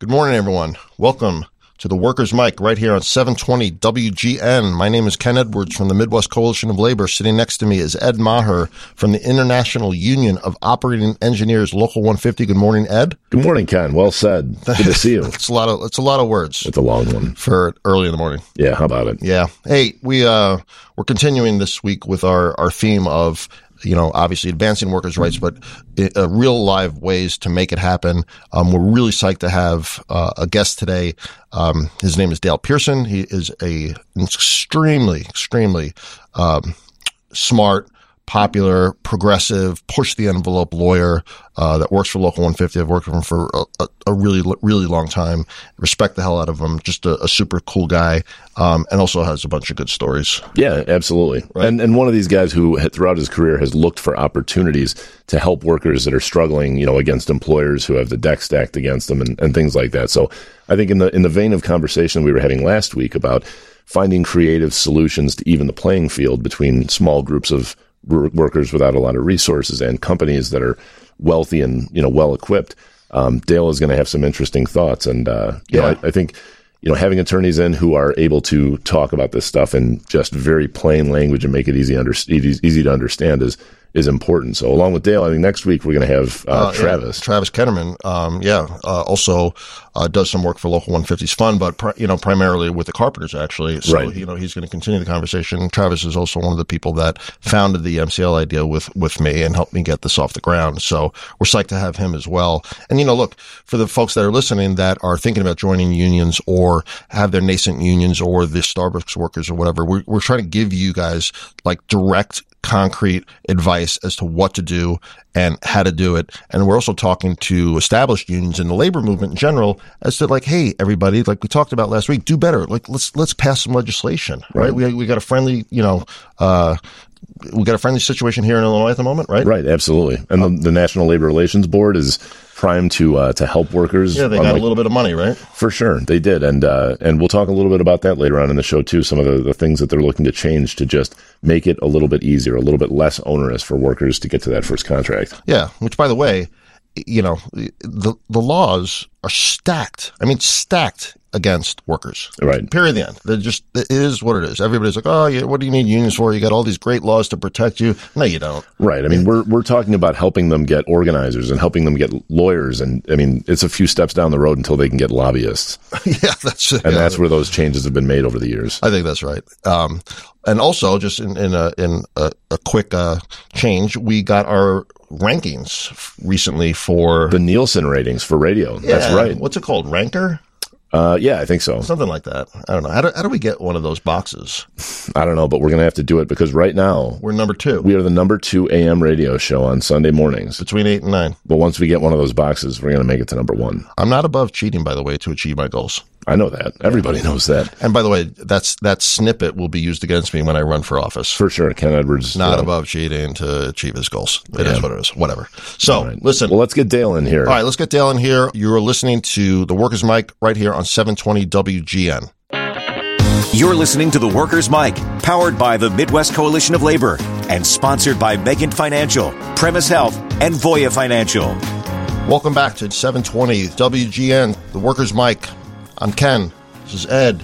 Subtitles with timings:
[0.00, 0.78] Good morning, everyone.
[0.96, 1.44] Welcome
[1.76, 4.74] to the Workers' Mic right here on 720 WGN.
[4.74, 7.06] My name is Ken Edwards from the Midwest Coalition of Labor.
[7.06, 12.00] Sitting next to me is Ed Maher from the International Union of Operating Engineers, Local
[12.00, 12.46] 150.
[12.46, 13.18] Good morning, Ed.
[13.28, 13.92] Good morning, Ken.
[13.92, 14.56] Well said.
[14.64, 15.22] Good to see you.
[15.26, 16.64] it's a lot of it's a lot of words.
[16.64, 18.40] It's a long one for early in the morning.
[18.56, 19.18] Yeah, how about it?
[19.20, 19.48] Yeah.
[19.66, 20.60] Hey, we uh
[20.96, 23.50] we're continuing this week with our our theme of
[23.82, 25.56] you know, obviously advancing workers' rights, but
[26.16, 28.24] uh, real live ways to make it happen.
[28.52, 31.14] Um, we're really psyched to have uh, a guest today.
[31.52, 33.04] Um, his name is Dale Pierson.
[33.04, 35.92] He is a extremely, extremely
[36.34, 36.74] um,
[37.32, 37.88] smart,
[38.30, 41.24] popular, progressive, push the envelope lawyer
[41.56, 42.78] uh, that works for Local 150.
[42.78, 45.44] I've worked with him for a, a, really, really long time.
[45.78, 46.78] Respect the hell out of him.
[46.78, 48.22] Just a, a super cool guy,
[48.54, 50.40] um, and also has a bunch of good stories.
[50.54, 51.42] Yeah, absolutely.
[51.56, 51.66] Right.
[51.66, 54.94] And and one of these guys who throughout his career has looked for opportunities
[55.26, 58.76] to help workers that are struggling, you know, against employers who have the deck stacked
[58.76, 60.08] against them and, and things like that.
[60.08, 60.30] So
[60.68, 63.42] I think in the in the vein of conversation we were having last week about
[63.86, 67.74] finding creative solutions to even the playing field between small groups of
[68.06, 70.78] workers without a lot of resources and companies that are
[71.18, 72.74] wealthy and you know well equipped.
[73.12, 75.92] Um, Dale is going to have some interesting thoughts, and uh, you yeah.
[75.92, 76.34] know, I, I, think
[76.80, 80.32] you know having attorneys in who are able to talk about this stuff in just
[80.32, 83.58] very plain language and make it easy under, easy, easy to understand is
[83.94, 84.56] is important.
[84.56, 87.18] So along with Dale, I think next week we're going to have uh, uh, Travis.
[87.18, 89.54] Yeah, Travis Ketterman, um, yeah, uh, also
[89.94, 92.92] uh, does some work for Local 150's Fund, but pri- you know primarily with the
[92.92, 93.80] Carpenters actually.
[93.80, 94.14] So right.
[94.14, 95.68] you know he's going to continue the conversation.
[95.70, 99.42] Travis is also one of the people that founded the MCL idea with with me
[99.42, 100.82] and helped me get this off the ground.
[100.82, 102.64] So we're psyched to have him as well.
[102.88, 105.92] And you know, look for the folks that are listening that are thinking about joining
[105.92, 109.84] unions or have their nascent unions or the Starbucks workers or whatever.
[109.84, 111.32] We're, we're trying to give you guys
[111.64, 114.98] like direct concrete advice as to what to do
[115.34, 116.34] and how to do it.
[116.50, 120.26] And we're also talking to established unions and the labor movement in general as to
[120.26, 122.66] like, hey, everybody, like we talked about last week, do better.
[122.66, 124.64] Like let's let's pass some legislation, right?
[124.64, 124.74] right.
[124.74, 126.04] We we got a friendly, you know,
[126.38, 126.76] uh,
[127.52, 129.46] we got a friendly situation here in Illinois at the moment, right?
[129.46, 130.18] Right, absolutely.
[130.30, 132.18] And the, the National Labor Relations Board is
[132.60, 134.18] primed to uh, to help workers.
[134.18, 135.34] Yeah, they got like, a little bit of money, right?
[135.34, 138.38] For sure, they did, and uh, and we'll talk a little bit about that later
[138.38, 139.02] on in the show too.
[139.02, 141.86] Some of the, the things that they're looking to change to just make it a
[141.86, 144.84] little bit easier, a little bit less onerous for workers to get to that first
[144.84, 145.40] contract.
[145.46, 146.48] Yeah, which by the way,
[146.94, 150.12] you know, the the laws are stacked.
[150.20, 152.30] I mean, stacked against workers.
[152.40, 152.68] Right.
[152.70, 152.96] Period.
[152.96, 153.20] The end.
[153.24, 154.60] They're just it is what it is.
[154.60, 156.32] Everybody's like, oh, yeah, what do you need unions for?
[156.32, 157.94] You got all these great laws to protect you.
[158.16, 158.66] No, you don't.
[158.78, 159.04] Right.
[159.04, 162.80] I mean, we're we're talking about helping them get organizers and helping them get lawyers,
[162.80, 165.78] and I mean, it's a few steps down the road until they can get lobbyists.
[166.04, 166.90] yeah, that's and yeah.
[166.90, 168.80] that's where those changes have been made over the years.
[168.82, 169.42] I think that's right.
[169.64, 170.02] Um,
[170.46, 173.18] and also, just in, in a in a, a quick uh,
[173.52, 178.78] change, we got our rankings recently for the Nielsen ratings for radio.
[178.78, 178.98] Yeah.
[178.98, 179.36] That's right.
[179.36, 179.90] What's it called?
[179.90, 180.40] Ranker?
[180.92, 181.80] Uh, yeah, I think so.
[181.82, 182.48] Something like that.
[182.68, 182.90] I don't know.
[182.90, 184.66] How do, how do we get one of those boxes?
[185.14, 187.32] I don't know, but we're going to have to do it because right now we're
[187.32, 187.80] number two.
[187.82, 191.36] We are the number two AM radio show on Sunday mornings between eight and nine.
[191.46, 193.54] But once we get one of those boxes, we're going to make it to number
[193.54, 193.86] one.
[193.98, 196.02] I'm not above cheating, by the way, to achieve my goals.
[196.30, 196.74] I know that.
[196.80, 197.74] Everybody knows that.
[197.82, 200.82] And by the way, that's that snippet will be used against me when I run
[200.82, 201.32] for office.
[201.32, 201.74] For sure.
[201.74, 202.36] Ken Edwards.
[202.36, 204.40] Not uh, above cheating to achieve his goals.
[204.52, 204.72] It yeah.
[204.72, 205.08] is what it is.
[205.16, 205.48] Whatever.
[205.78, 206.22] So right.
[206.22, 206.50] listen.
[206.50, 207.40] Well, let's get Dale in here.
[207.40, 208.48] All right, let's get Dale in here.
[208.54, 212.30] You're listening to the Workers Mic right here on 720 WGN.
[213.52, 217.16] You're listening to the Workers Mic, powered by the Midwest Coalition of Labor
[217.48, 221.48] and sponsored by Megan Financial, Premise Health, and Voya Financial.
[222.28, 225.48] Welcome back to 720 WGN, the Workers Mic.
[226.02, 226.50] I'm Ken.
[226.84, 227.42] This is Ed.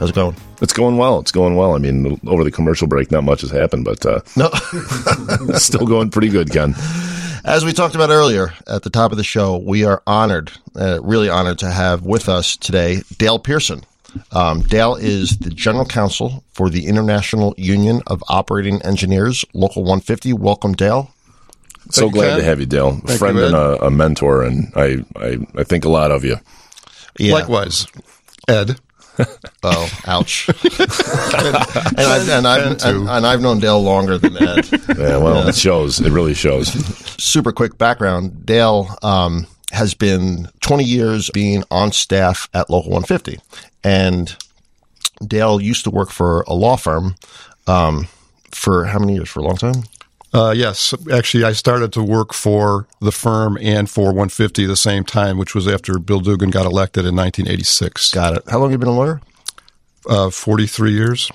[0.00, 0.34] How's it going?
[0.60, 1.20] It's going well.
[1.20, 1.76] It's going well.
[1.76, 4.48] I mean, over the commercial break, not much has happened, but uh, no,
[5.58, 6.74] still going pretty good, Ken.
[7.44, 11.00] As we talked about earlier at the top of the show, we are honored, uh,
[11.02, 13.82] really honored to have with us today Dale Pierson.
[14.32, 20.32] Um, Dale is the general counsel for the International Union of Operating Engineers, Local 150.
[20.32, 21.12] Welcome, Dale.
[21.82, 22.38] Thank so glad Ken.
[22.38, 23.00] to have you, Dale.
[23.04, 26.24] A friend you, and a, a, mentor, and I, I, I think a lot of
[26.24, 26.36] you.
[27.18, 27.34] Yeah.
[27.34, 27.86] Likewise,
[28.48, 28.78] Ed.
[29.62, 30.48] oh, ouch!
[30.48, 30.56] and,
[32.00, 34.66] I've, and, I've, and, and, I've known Dale longer than Ed.
[34.96, 35.48] Yeah, well, yeah.
[35.50, 36.00] it shows.
[36.00, 36.68] It really shows.
[37.22, 43.38] Super quick background: Dale um, has been 20 years being on staff at Local 150,
[43.84, 44.34] and
[45.26, 47.14] Dale used to work for a law firm
[47.66, 48.08] um,
[48.50, 49.28] for how many years?
[49.28, 49.84] For a long time.
[50.32, 54.76] Uh, yes, actually, I started to work for the firm and for 150 at the
[54.76, 58.12] same time, which was after Bill Dugan got elected in 1986.
[58.12, 58.42] Got it.
[58.48, 59.20] How long have you been a lawyer?
[60.08, 61.30] Uh, 43 years.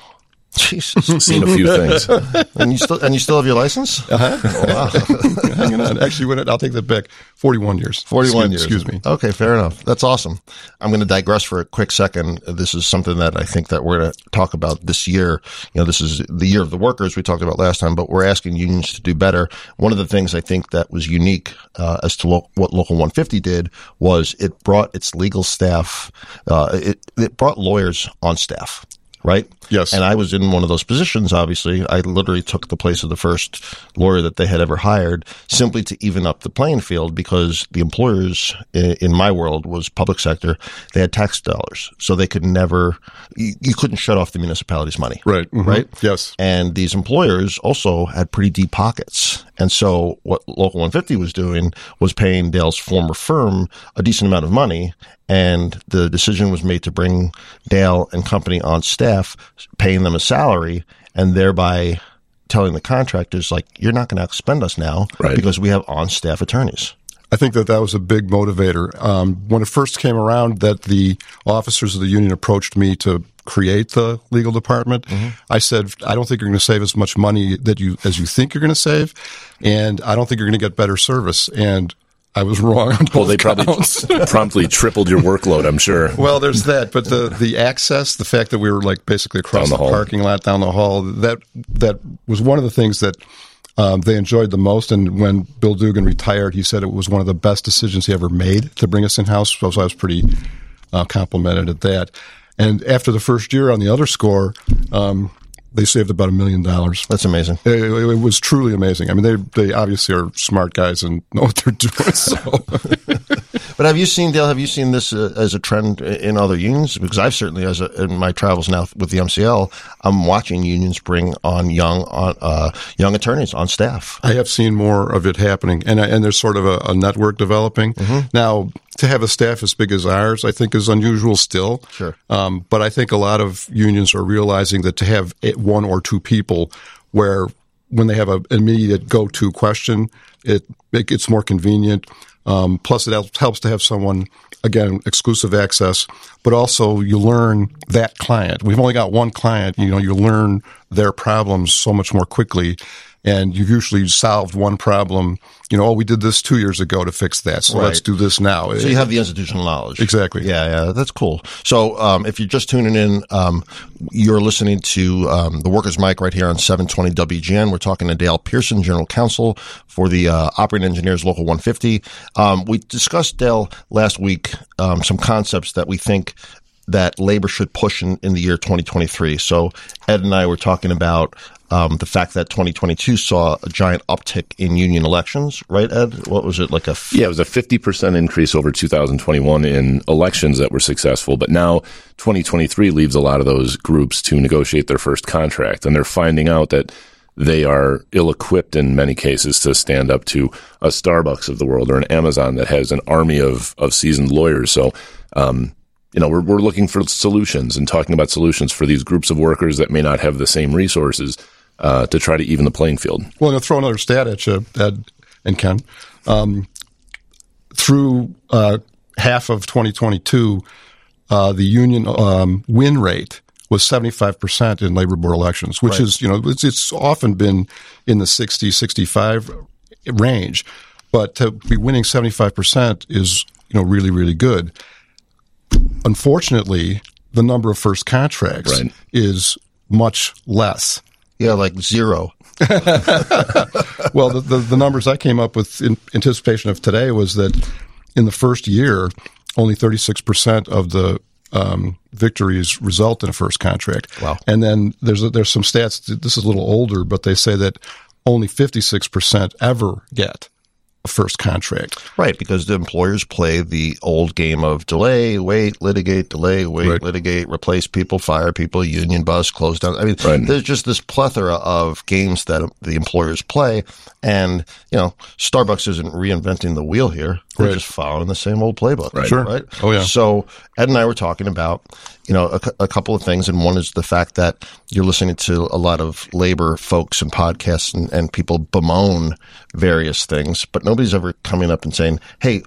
[0.58, 1.06] Jesus.
[1.26, 2.10] Seen a few things.
[2.56, 4.10] and you still and you still have your license?
[4.10, 4.38] Uh-huh.
[4.44, 5.56] Oh, wow.
[5.56, 6.02] Hanging on.
[6.02, 7.08] Actually, when I'll take that back.
[7.38, 8.02] 41 years.
[8.04, 8.82] 41 excuse, years.
[8.82, 9.12] Excuse me.
[9.12, 9.84] Okay, fair enough.
[9.86, 10.40] That's awesome.
[10.82, 12.40] I'm going to digress for a quick second.
[12.48, 15.42] This is something that I think that we're going to talk about this year.
[15.74, 18.10] You know, this is the year of the workers we talked about last time, but
[18.10, 19.50] we're asking unions to do better.
[19.78, 22.96] One of the things I think that was unique uh, as to lo- what Local
[22.96, 23.70] 150 did
[24.00, 26.12] was it brought its legal staff,
[26.48, 28.84] uh, it, it brought lawyers on staff
[29.24, 29.48] right?
[29.70, 29.94] Yes.
[29.94, 31.86] And I was in one of those positions, obviously.
[31.88, 33.64] I literally took the place of the first
[33.98, 37.82] lawyer that they had ever hired simply to even up the playing field because the
[37.82, 40.58] employers in my world was public sector.
[40.94, 41.92] They had tax dollars.
[42.00, 42.98] So they could never,
[43.36, 45.22] you, you couldn't shut off the municipality's money.
[45.26, 45.50] Right.
[45.52, 45.70] Mm-hmm.
[45.70, 45.88] Right?
[46.02, 46.36] Yes.
[46.40, 49.44] And these employers also had pretty deep pockets.
[49.58, 54.46] And so what Local 150 was doing was paying Dale's former firm a decent amount
[54.46, 54.94] of money
[55.30, 57.32] and the decision was made to bring
[57.70, 59.36] Dale and company on staff,
[59.78, 60.84] paying them a salary,
[61.16, 62.00] and thereby
[62.48, 65.36] telling the contractors, like, you're not going to expend us now right.
[65.36, 66.94] because we have on staff attorneys.
[67.32, 68.90] I think that that was a big motivator.
[69.04, 73.24] Um, when it first came around that the officers of the union approached me to
[73.44, 75.30] create the legal department, mm-hmm.
[75.50, 78.18] I said, I don't think you're going to save as much money that you as
[78.18, 79.14] you think you're going to save,
[79.62, 81.50] and I don't think you're going to get better service.
[81.50, 81.94] And
[82.38, 82.96] I was wrong.
[83.16, 83.66] well, they probably
[84.28, 85.68] promptly tripled your workload.
[85.68, 86.16] I'm sure.
[86.16, 89.72] Well, there's that, but the the access, the fact that we were like basically across
[89.72, 91.40] the, the parking lot down the hall, that
[91.70, 93.16] that was one of the things that
[93.78, 94.92] um, they enjoyed the most.
[94.92, 98.14] And when Bill Dugan retired, he said it was one of the best decisions he
[98.14, 99.50] ever made to bring us in house.
[99.58, 100.24] So I was pretty
[100.94, 102.12] uh, complimented at that.
[102.60, 104.54] And after the first year on the other score,
[104.92, 105.32] um,
[105.78, 107.06] they saved about a million dollars.
[107.08, 107.60] That's amazing.
[107.64, 109.12] It, it, was truly amazing.
[109.12, 112.14] I mean, they they obviously are smart guys and know what they're doing.
[112.14, 112.36] So.
[113.78, 114.48] but have you seen Dale?
[114.48, 116.98] Have you seen this uh, as a trend in other unions?
[116.98, 119.72] Because I've certainly, as a, in my travels now with the MCL,
[120.02, 124.20] I'm watching unions bring on young on uh, young attorneys on staff.
[124.24, 127.38] I have seen more of it happening, and and there's sort of a, a network
[127.38, 128.28] developing mm-hmm.
[128.34, 131.84] now to have a staff as big as ours, I think is unusual still.
[131.92, 132.16] Sure.
[132.30, 135.34] Um, but I think a lot of unions are realizing that to have
[135.68, 136.72] one or two people
[137.12, 137.48] where
[137.90, 140.10] when they have an immediate go-to question,
[140.44, 142.08] it, it it's more convenient.
[142.46, 144.28] Um, plus, it helps to have someone
[144.64, 146.08] again exclusive access,
[146.44, 148.64] but also you learn that client.
[148.64, 149.78] We've only got one client.
[149.78, 152.78] You know, you learn their problems so much more quickly
[153.24, 155.38] and you've usually solved one problem.
[155.70, 157.86] You know, oh, we did this two years ago to fix that, so right.
[157.86, 158.74] let's do this now.
[158.76, 160.00] So you have the institutional knowledge.
[160.00, 160.48] Exactly.
[160.48, 161.42] Yeah, yeah, that's cool.
[161.66, 163.64] So um, if you're just tuning in, um,
[164.12, 167.72] you're listening to um, the Workers Mic right here on 720 WGN.
[167.72, 169.56] We're talking to Dale Pierson, General Counsel
[169.88, 172.04] for the uh, Operating Engineers Local 150.
[172.36, 176.34] Um, we discussed, Dale, last week um, some concepts that we think
[176.88, 179.38] that labor should push in, in the year 2023.
[179.38, 179.72] So
[180.08, 181.36] Ed and I were talking about
[181.70, 186.28] um, the fact that 2022 saw a giant uptick in union elections, right, Ed?
[186.28, 186.92] What was it like a?
[186.92, 191.36] F- yeah, it was a 50% increase over 2021 in elections that were successful.
[191.36, 191.80] But now
[192.18, 196.48] 2023 leaves a lot of those groups to negotiate their first contract, and they're finding
[196.48, 196.92] out that
[197.36, 200.46] they are ill equipped in many cases to stand up to
[200.82, 204.32] a Starbucks of the world or an Amazon that has an army of, of seasoned
[204.32, 204.72] lawyers.
[204.72, 204.92] So,
[205.34, 205.76] um,
[206.14, 209.38] you know, we're, we're looking for solutions and talking about solutions for these groups of
[209.38, 211.38] workers that may not have the same resources
[211.80, 213.24] uh, to try to even the playing field.
[213.40, 215.04] Well, to throw another stat at you, Ed
[215.46, 215.80] and Ken.
[216.26, 216.68] Um,
[217.76, 218.80] through uh,
[219.18, 220.62] half of 2022,
[221.30, 226.02] uh, the union um, win rate was 75% in labor board elections, which right.
[226.02, 227.68] is, you know, it's, it's often been
[228.06, 229.52] in the 60, 65
[230.14, 230.66] range.
[231.12, 234.72] But to be winning 75% is, you know, really, really good.
[236.06, 237.02] Unfortunately,
[237.34, 238.94] the number of first contracts right.
[239.12, 239.58] is
[239.90, 241.02] much less.
[241.40, 242.34] Yeah, like zero.
[244.14, 247.56] well, the, the, the, numbers I came up with in anticipation of today was that
[248.16, 249.10] in the first year,
[249.58, 251.20] only 36% of the
[251.52, 254.22] um, victories result in a first contract.
[254.22, 254.38] Wow.
[254.48, 256.06] And then there's a, there's some stats.
[256.22, 257.78] This is a little older, but they say that
[258.26, 260.50] only 56% ever get
[261.08, 262.18] first contract.
[262.18, 267.02] Right, because the employers play the old game of delay, wait, litigate, delay, wait, right.
[267.02, 269.96] litigate, replace people, fire people, union bust, close down.
[269.96, 270.46] I mean, right.
[270.46, 273.84] there's just this plethora of games that the employers play.
[274.22, 277.40] And, you know, Starbucks isn't reinventing the wheel here.
[277.58, 277.74] They're right.
[277.74, 279.14] just following the same old playbook.
[279.14, 279.28] Right.
[279.28, 279.44] Sure.
[279.44, 279.64] Right.
[279.82, 280.04] Oh, yeah.
[280.04, 280.46] So
[280.78, 281.84] Ed and I were talking about,
[282.28, 283.50] you know, a, a, couple of things.
[283.50, 287.32] And one is the fact that you're listening to a lot of labor folks and
[287.32, 289.36] podcasts and, and people bemoan
[289.76, 292.62] various things, but nobody's ever coming up and saying, Hey,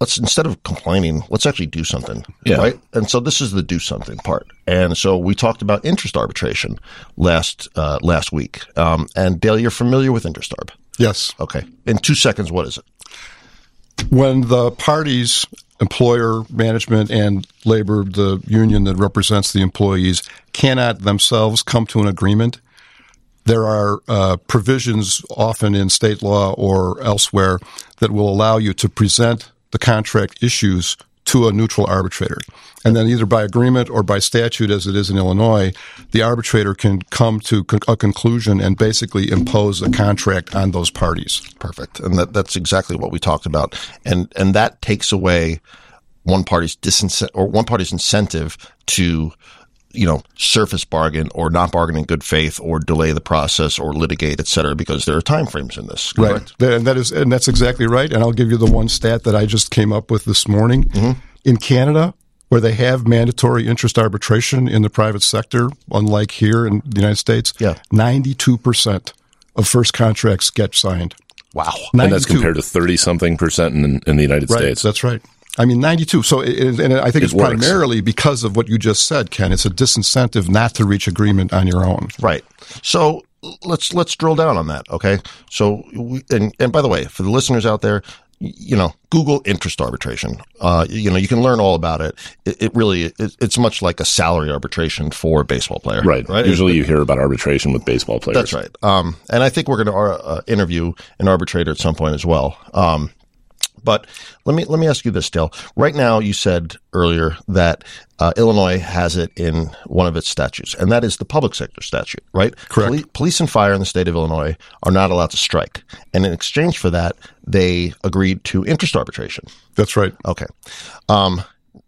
[0.00, 2.24] let's instead of complaining, let's actually do something.
[2.44, 2.58] Yeah.
[2.58, 2.80] Right.
[2.92, 4.46] And so this is the do something part.
[4.66, 6.78] And so we talked about interest arbitration
[7.16, 8.64] last uh, last week.
[8.78, 10.70] Um, and Dale, you're familiar with interest arb.
[10.98, 11.32] Yes.
[11.40, 11.64] Okay.
[11.86, 12.84] In two seconds, what is it?
[14.10, 15.46] When the parties,
[15.80, 22.08] employer, management, and labor, the union that represents the employees, cannot themselves come to an
[22.08, 22.60] agreement,
[23.44, 27.58] there are uh, provisions often in state law or elsewhere
[27.98, 30.96] that will allow you to present the contract issues
[31.28, 32.38] to a neutral arbitrator.
[32.84, 35.72] And then either by agreement or by statute, as it is in Illinois,
[36.12, 41.42] the arbitrator can come to a conclusion and basically impose a contract on those parties.
[41.58, 42.00] Perfect.
[42.00, 43.78] And that, that's exactly what we talked about.
[44.06, 45.60] And, and that takes away
[46.22, 48.56] one party's disincentive or one party's incentive
[48.86, 49.32] to
[49.92, 53.92] you know, surface bargain or not bargain in good faith or delay the process or
[53.92, 56.12] litigate, et cetera, because there are time frames in this.
[56.12, 56.54] Correct?
[56.60, 56.72] Right.
[56.72, 58.12] And that is, and that's exactly right.
[58.12, 60.84] And I'll give you the one stat that I just came up with this morning.
[60.84, 61.20] Mm-hmm.
[61.44, 62.14] In Canada,
[62.48, 67.16] where they have mandatory interest arbitration in the private sector, unlike here in the United
[67.16, 67.74] States, yeah.
[67.92, 69.12] 92%
[69.56, 71.14] of first contracts get signed.
[71.54, 71.72] Wow.
[71.92, 72.02] 92.
[72.02, 74.58] And that's compared to 30 something percent in, in the United right.
[74.58, 74.82] States.
[74.82, 75.22] That's right.
[75.58, 76.22] I mean, 92.
[76.22, 77.48] So, it, and I think it it's works.
[77.48, 79.52] primarily because of what you just said, Ken.
[79.52, 82.08] It's a disincentive not to reach agreement on your own.
[82.20, 82.44] Right.
[82.82, 83.24] So
[83.64, 84.88] let's let's drill down on that.
[84.90, 85.18] Okay.
[85.50, 88.02] So, we, and and by the way, for the listeners out there,
[88.40, 90.36] you know, Google interest arbitration.
[90.60, 92.14] Uh, you know, you can learn all about it.
[92.44, 96.02] It, it really, it, it's much like a salary arbitration for a baseball player.
[96.02, 96.28] Right.
[96.28, 96.46] Right.
[96.46, 98.36] Usually you hear about arbitration with baseball players.
[98.36, 98.70] That's right.
[98.82, 102.24] Um, and I think we're going to uh, interview an arbitrator at some point as
[102.24, 102.56] well.
[102.74, 103.10] Um,
[103.88, 104.06] but
[104.44, 105.50] let me let me ask you this, Dale.
[105.74, 107.84] Right now, you said earlier that
[108.18, 111.80] uh, Illinois has it in one of its statutes, and that is the public sector
[111.80, 112.54] statute, right?
[112.68, 112.90] Correct.
[112.90, 116.26] Poli- police and fire in the state of Illinois are not allowed to strike, and
[116.26, 117.16] in exchange for that,
[117.46, 119.46] they agreed to interest arbitration.
[119.74, 120.14] That's right.
[120.26, 120.44] Okay.
[121.08, 121.40] Um,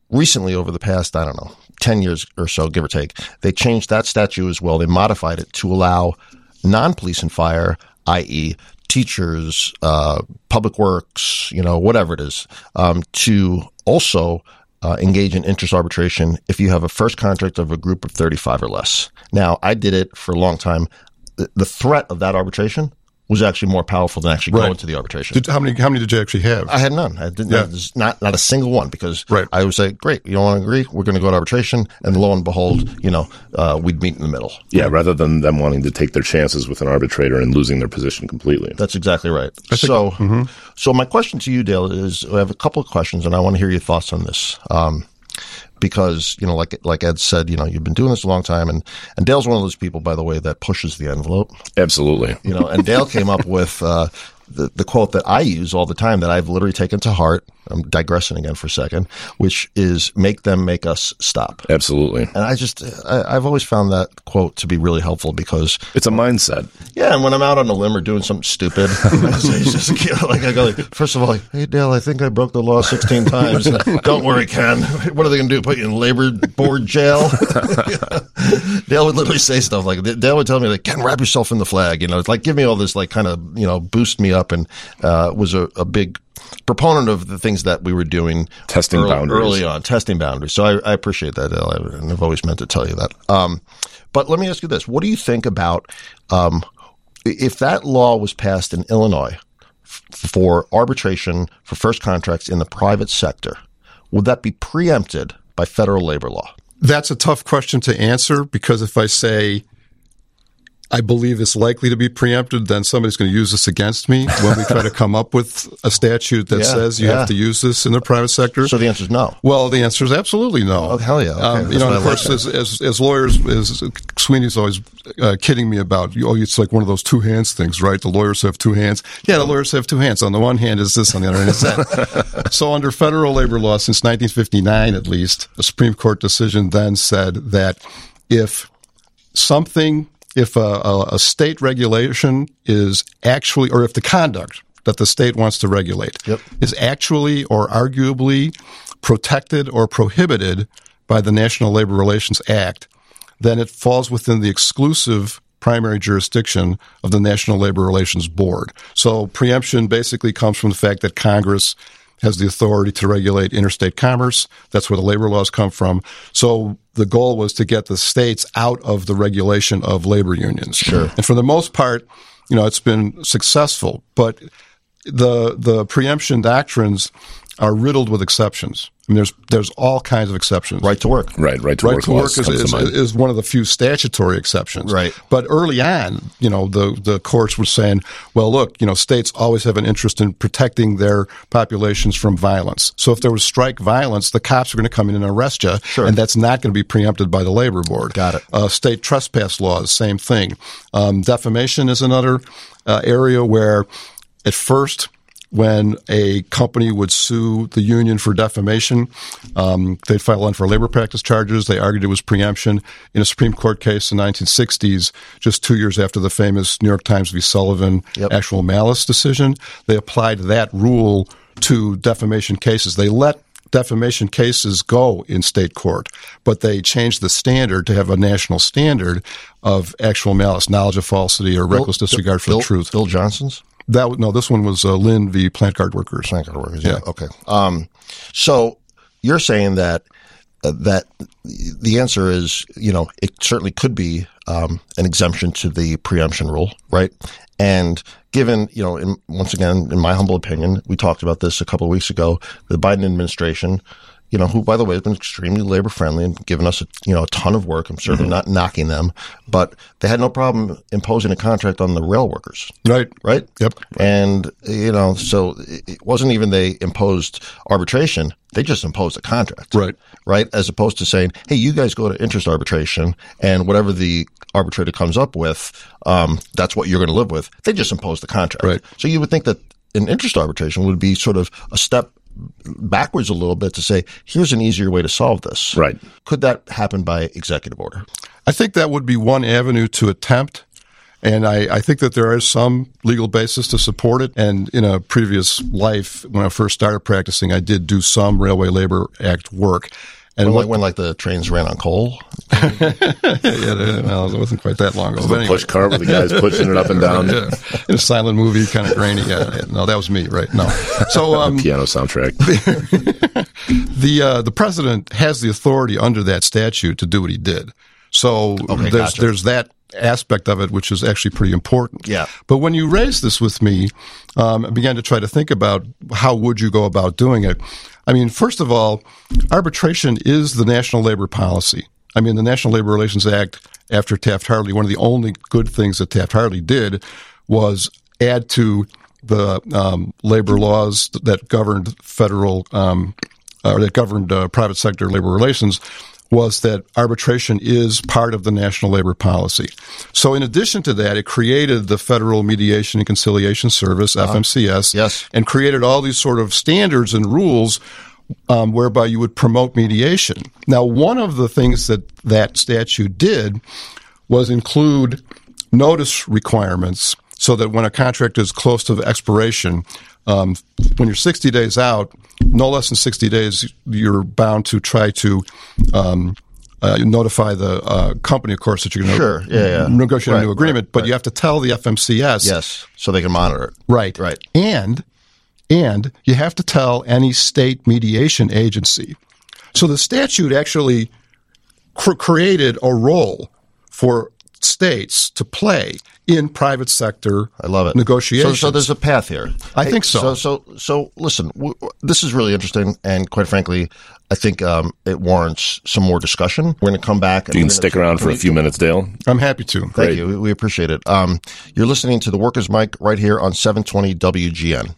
[0.09, 3.53] recently, over the past, I don't know, ten years or so, give or take, they
[3.53, 4.79] changed that statute as well.
[4.79, 6.15] They modified it to allow
[6.65, 7.77] non-police and fire,
[8.07, 8.55] i.e.,
[8.91, 14.43] teachers, uh, public works, you know, whatever it is, um, to also
[14.83, 18.11] uh, engage in interest arbitration if you have a first contract of a group of
[18.11, 19.11] 35 or less.
[19.33, 20.89] Now, I did it for a long time.
[21.37, 22.93] The, the threat of that arbitration
[23.31, 24.67] was actually more powerful than actually right.
[24.67, 25.35] going to the arbitration.
[25.35, 25.81] Did, how many?
[25.81, 26.69] How many did you actually have?
[26.69, 27.17] I had none.
[27.17, 27.53] I didn't.
[27.53, 27.67] Yeah.
[27.95, 29.47] Not not a single one because right.
[29.53, 31.87] I would say, great, you don't want to agree, we're going to go to arbitration,
[32.03, 34.53] and lo and behold, you know, uh, we'd meet in the middle.
[34.71, 37.89] Yeah, rather than them wanting to take their chances with an arbitrator and losing their
[37.89, 38.75] position completely.
[38.77, 39.53] That's exactly right.
[39.77, 40.43] so, mm-hmm.
[40.75, 43.39] so my question to you, Dale, is I have a couple of questions, and I
[43.39, 44.59] want to hear your thoughts on this.
[44.71, 45.07] Um,
[45.81, 48.43] because you know, like like Ed said, you know, you've been doing this a long
[48.43, 48.85] time, and
[49.17, 51.51] and Dale's one of those people, by the way, that pushes the envelope.
[51.77, 52.37] Absolutely.
[52.43, 54.09] You know, and Dale came up with uh,
[54.49, 57.47] the, the quote that I use all the time that I've literally taken to heart.
[57.71, 59.07] I'm digressing again for a second,
[59.39, 61.63] which is make them make us stop.
[61.69, 62.23] Absolutely.
[62.23, 66.07] And I just, I, have always found that quote to be really helpful because it's
[66.07, 66.69] a mindset.
[66.95, 67.15] Yeah.
[67.15, 70.29] And when I'm out on a limb or doing something stupid, I just, you know,
[70.29, 72.63] like I go, like, first of all, like, hey, Dale, I think I broke the
[72.63, 73.65] law 16 times.
[74.03, 74.83] Don't worry, Ken.
[75.15, 75.63] What are they going to do?
[75.63, 77.29] Put you in labor board jail?
[78.89, 81.59] Dale would literally say stuff like, Dale would tell me, like, Ken, wrap yourself in
[81.59, 82.03] the flag.
[82.03, 84.33] You know, it's like, give me all this, like, kind of, you know, boost me
[84.33, 84.67] up and
[85.03, 86.19] uh, was a, a, big
[86.67, 90.53] proponent of the things that we were doing testing early, boundaries early on, testing boundaries.
[90.53, 93.13] So I, I appreciate that, and I've always meant to tell you that.
[93.29, 93.61] Um,
[94.13, 95.91] but let me ask you this: What do you think about
[96.31, 96.63] um,
[97.25, 99.37] if that law was passed in Illinois
[99.85, 103.57] f- for arbitration for first contracts in the private sector?
[104.11, 106.55] Would that be preempted by federal labor law?
[106.81, 109.65] That's a tough question to answer because if I say
[110.93, 114.27] I believe it's likely to be preempted, then somebody's going to use this against me
[114.43, 117.21] when we try to come up with a statute that yeah, says you yeah.
[117.21, 118.67] have to use this in the private sector.
[118.67, 119.37] So the answer is no.
[119.45, 120.91] Well, the answer is absolutely no.
[120.91, 121.35] Oh, hell yeah.
[121.35, 121.43] Okay.
[121.43, 123.85] Um, you know, of course, like as, as, as, lawyers, as
[124.19, 124.81] Sweeney's always
[125.21, 128.01] uh, kidding me about, oh, it's like one of those two hands things, right?
[128.01, 129.05] The lawyers have two hands.
[129.27, 130.25] Yeah, the lawyers have two hands.
[130.25, 132.49] On the one hand is this, on the other hand is that.
[132.51, 137.35] so under federal labor law, since 1959 at least, a Supreme Court decision then said
[137.53, 137.79] that
[138.29, 138.69] if
[139.35, 145.07] something if a, a, a state regulation is actually, or if the conduct that the
[145.07, 146.41] state wants to regulate yep.
[146.61, 148.55] is actually or arguably
[149.01, 150.69] protected or prohibited
[151.07, 152.89] by the National Labor Relations Act,
[153.41, 158.73] then it falls within the exclusive primary jurisdiction of the National Labor Relations Board.
[158.95, 161.77] So preemption basically comes from the fact that Congress
[162.23, 164.47] has the authority to regulate interstate commerce.
[164.71, 166.03] That's where the labor laws come from.
[166.33, 170.77] So the goal was to get the states out of the regulation of labor unions.
[170.77, 171.11] Sure.
[171.17, 172.07] And for the most part,
[172.49, 174.41] you know, it's been successful, but
[175.05, 177.11] the the preemption doctrines
[177.59, 178.91] are riddled with exceptions.
[179.11, 180.83] I mean, there's there's all kinds of exceptions.
[180.83, 181.37] Right to work.
[181.37, 182.05] Right, right to right work.
[182.05, 184.93] to work is, is, is one of the few statutory exceptions.
[184.93, 185.13] Right.
[185.31, 188.03] But early on, you know, the the courts were saying,
[188.35, 192.93] well, look, you know, states always have an interest in protecting their populations from violence.
[192.95, 195.65] So if there was strike violence, the cops are going to come in and arrest
[195.65, 196.07] you, Sure.
[196.07, 198.15] and that's not going to be preempted by the labor board.
[198.15, 198.45] Got it.
[198.53, 200.57] Uh, state trespass laws, same thing.
[200.95, 202.41] Um, defamation is another
[202.87, 203.87] uh, area where,
[204.45, 205.09] at first,
[205.51, 209.09] when a company would sue the union for defamation,
[209.57, 211.67] um, they'd file unfair labor practice charges.
[211.67, 212.81] They argued it was preemption.
[213.15, 216.89] In a Supreme Court case in the 1960s, just two years after the famous New
[216.89, 217.41] York Times v.
[217.41, 218.33] Sullivan Yep.
[218.33, 219.55] actual malice decision,
[219.87, 221.29] they applied that rule
[221.61, 222.97] to defamation cases.
[222.97, 226.09] They let defamation cases go in state court,
[226.45, 229.25] but they changed the standard to have a national standard
[229.63, 232.93] of actual malice, knowledge of falsity, or reckless disregard for Bill, the truth.
[232.93, 235.51] Bill Johnson's That no, this one was uh, Linn v.
[235.51, 236.29] Plant Guard Workers.
[236.29, 236.85] plant guard workers.
[236.85, 237.01] Yeah.
[237.07, 237.27] Okay.
[237.47, 237.89] Um,
[238.33, 238.79] so
[239.23, 240.05] you're saying that
[240.63, 241.05] uh, that
[241.43, 246.49] the answer is, you know, it certainly could be um, an exemption to the preemption
[246.49, 247.13] rule, right?
[247.59, 251.61] And given, you know, in, once again, in my humble opinion, we talked about this
[251.61, 252.41] a couple of weeks ago.
[252.69, 253.83] The Biden administration,
[254.31, 256.87] you know, who by the way has been extremely labor friendly and given us, a,
[257.05, 257.91] you know, a ton of work.
[257.91, 259.13] I'm certainly not knocking them,
[259.49, 263.09] but they had no problem imposing a contract on the rail workers Right.
[263.25, 263.49] right?
[263.61, 263.75] Yep.
[263.99, 269.21] And you know, so it it wasn't even they imposed arbitration; they just imposed a
[269.21, 269.95] contract, Right.
[270.27, 274.29] Right, as opposed to saying, "Hey, you guys go to interest arbitration, and whatever the
[274.55, 275.73] arbitrator comes up with,
[276.07, 278.81] um, that's what you're going to live with." They just imposed the contract, Right.
[278.99, 279.59] So you would think that
[279.95, 282.11] an interest arbitration would be sort of a step
[282.65, 285.99] backwards a little bit to say, "Here's an easier way to solve this." Right.
[286.25, 288.05] Could that happen by executive order?
[288.47, 290.65] I think that would be one avenue to attempt.
[291.23, 294.33] And I, I think that there is some legal basis to support it.
[294.37, 298.69] And in a previous life, when I first started practicing, I did do some Railway
[298.69, 299.91] Labor Act work.
[300.37, 302.19] And When, what, like, when like the trains ran on coal,
[302.53, 302.73] yeah,
[303.43, 305.27] well, it wasn't quite that long ago.
[305.27, 305.47] The anyway.
[305.49, 307.21] push cart with the guys pushing it up and down.
[307.31, 307.51] Yeah.
[307.89, 309.23] In a silent movie, kind of grainy.
[309.23, 309.63] Yeah, yeah.
[309.71, 310.53] no, that was me, right?
[310.55, 310.69] No.
[311.11, 312.37] So, um, Piano soundtrack.
[314.01, 317.73] the uh, the president has the authority under that statute to do what he did.
[318.11, 319.21] So there's gotcha.
[319.21, 322.07] there's that aspect of it which is actually pretty important.
[322.07, 322.27] Yeah.
[322.47, 323.89] But when you raised this with me,
[324.37, 327.61] um, I began to try to think about how would you go about doing it.
[328.07, 329.03] I mean, first of all,
[329.51, 331.87] arbitration is the national labor policy.
[332.17, 335.69] I mean, the National Labor Relations Act after Taft Hartley, one of the only good
[335.69, 337.05] things that Taft Hartley did
[337.47, 338.87] was add to
[339.23, 343.15] the um, labor laws that governed federal um,
[343.65, 345.81] or that governed uh, private sector labor relations
[346.31, 349.69] was that arbitration is part of the national labor policy.
[350.13, 355.29] So in addition to that, it created the Federal Mediation and Conciliation Service, FMCS, Yes.
[355.33, 357.81] and created all these sort of standards and rules
[358.49, 360.37] um, whereby you would promote mediation.
[360.69, 363.61] Now, one of the things that that statute did
[364.29, 365.21] was include
[365.73, 369.85] notice requirements so that when a contract is close to expiration,
[370.27, 370.57] um,
[370.97, 375.43] when you're 60 days out, no less than 60 days, you're bound to try to
[375.93, 376.37] um,
[376.83, 379.43] uh, notify the uh, company, of course, that you're going to Sure.
[379.49, 379.87] Yeah, yeah.
[379.89, 380.87] negotiate a new agreement.
[380.87, 381.07] right, but right.
[381.09, 383.75] you have to tell the FMCS yes, so they can monitor it.
[383.89, 384.19] Right.
[384.19, 384.39] Right.
[384.55, 385.05] And
[385.69, 389.15] and you have to tell any state mediation agency.
[389.75, 391.11] So the statute actually
[391.95, 393.51] cr- created a role
[393.91, 394.33] for
[394.65, 395.95] states to play
[396.27, 397.97] in private sector I love it.
[397.97, 398.61] negotiations.
[398.61, 399.53] So, so there's a path here.
[399.75, 400.35] I think so.
[400.35, 403.89] So, so, so listen, w- w- this is really interesting, and quite frankly,
[404.31, 406.67] I think um, it warrants some more discussion.
[406.81, 407.49] We're going to come back.
[407.53, 409.09] You can stick around for a few minutes, Dale.
[409.27, 409.81] I'm happy to.
[409.81, 410.19] Thank Great.
[410.19, 410.27] you.
[410.29, 411.03] We- We appreciate it.
[411.09, 411.41] Um,
[411.75, 414.95] you're listening to the Workers' Mic right here on 720 WGN.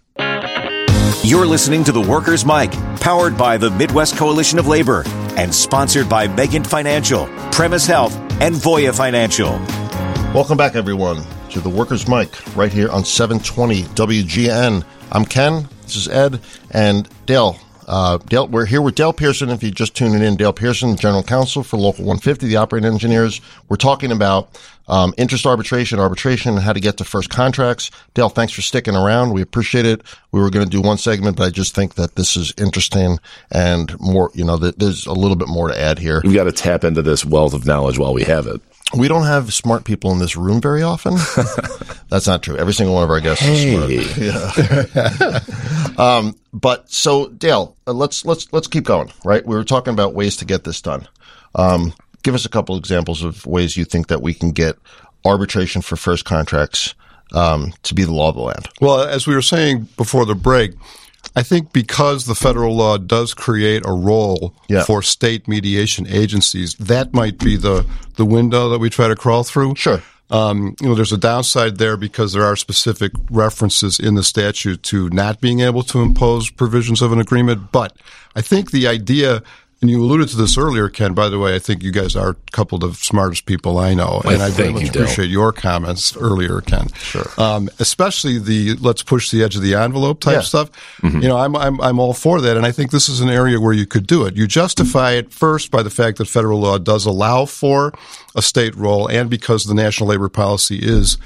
[1.25, 5.05] You're listening to the Workers' Mic, powered by the Midwest Coalition of Labor
[5.37, 9.52] and sponsored by Megan Financial, Premise Health, and Voya Financial.
[10.35, 14.85] Welcome back, everyone, to the Workers' Mic right here on 720 WGN.
[15.12, 15.68] I'm Ken.
[15.83, 16.40] This is Ed
[16.72, 17.57] and Dale.
[17.87, 19.48] Uh, Dale, we're here with Dale Pierson.
[19.50, 23.40] If you're just tuning in, Dale Pierson, General Counsel for Local 150, the operating engineers.
[23.68, 27.90] We're talking about um, interest arbitration, arbitration, and how to get to first contracts.
[28.14, 29.33] Dale, thanks for sticking around.
[29.33, 30.03] We appreciate it.
[30.33, 33.18] We were going to do one segment, but I just think that this is interesting
[33.51, 34.31] and more.
[34.35, 36.21] You know, there's a little bit more to add here.
[36.25, 38.61] We've got to tap into this wealth of knowledge while we have it.
[38.95, 41.14] We don't have smart people in this room very often.
[42.11, 42.57] That's not true.
[42.59, 45.42] Every single one of our guests is smart.
[45.99, 49.12] Um, but so Dale, uh, let's let's let's keep going.
[49.25, 51.07] Right, we were talking about ways to get this done.
[51.55, 54.76] Um, give us a couple examples of ways you think that we can get
[55.24, 56.94] arbitration for first contracts
[57.32, 58.68] um, to be the law of the land.
[58.80, 60.72] Well, as we were saying before the break,
[61.35, 64.85] I think because the federal law does create a role Yeah.
[64.85, 69.44] for state mediation agencies, that might be the the window that we try to crawl
[69.44, 69.74] through.
[69.76, 70.02] Sure.
[70.30, 74.82] Um, you know, there's a downside there because there are specific references in the statute
[74.85, 77.70] to not being able to impose provisions of an agreement.
[77.70, 77.96] But
[78.35, 79.42] I think the idea,
[79.83, 81.12] and you alluded to this earlier, Ken.
[81.12, 83.95] By the way, I think you guys are a couple of the smartest people I
[83.95, 86.88] know, and I very much appreciate your comments earlier, Ken.
[86.95, 87.27] Sure.
[87.37, 90.40] Um, especially the let's push the edge of the envelope type Yeah.
[90.42, 90.71] stuff.
[91.03, 93.61] You know, I'm, I'm I'm all for that, and I think this is an area
[93.61, 94.37] where you could do it.
[94.37, 97.92] You justify it first by the fact that federal law does allow for
[98.37, 101.18] a state role, and because the national labor policy is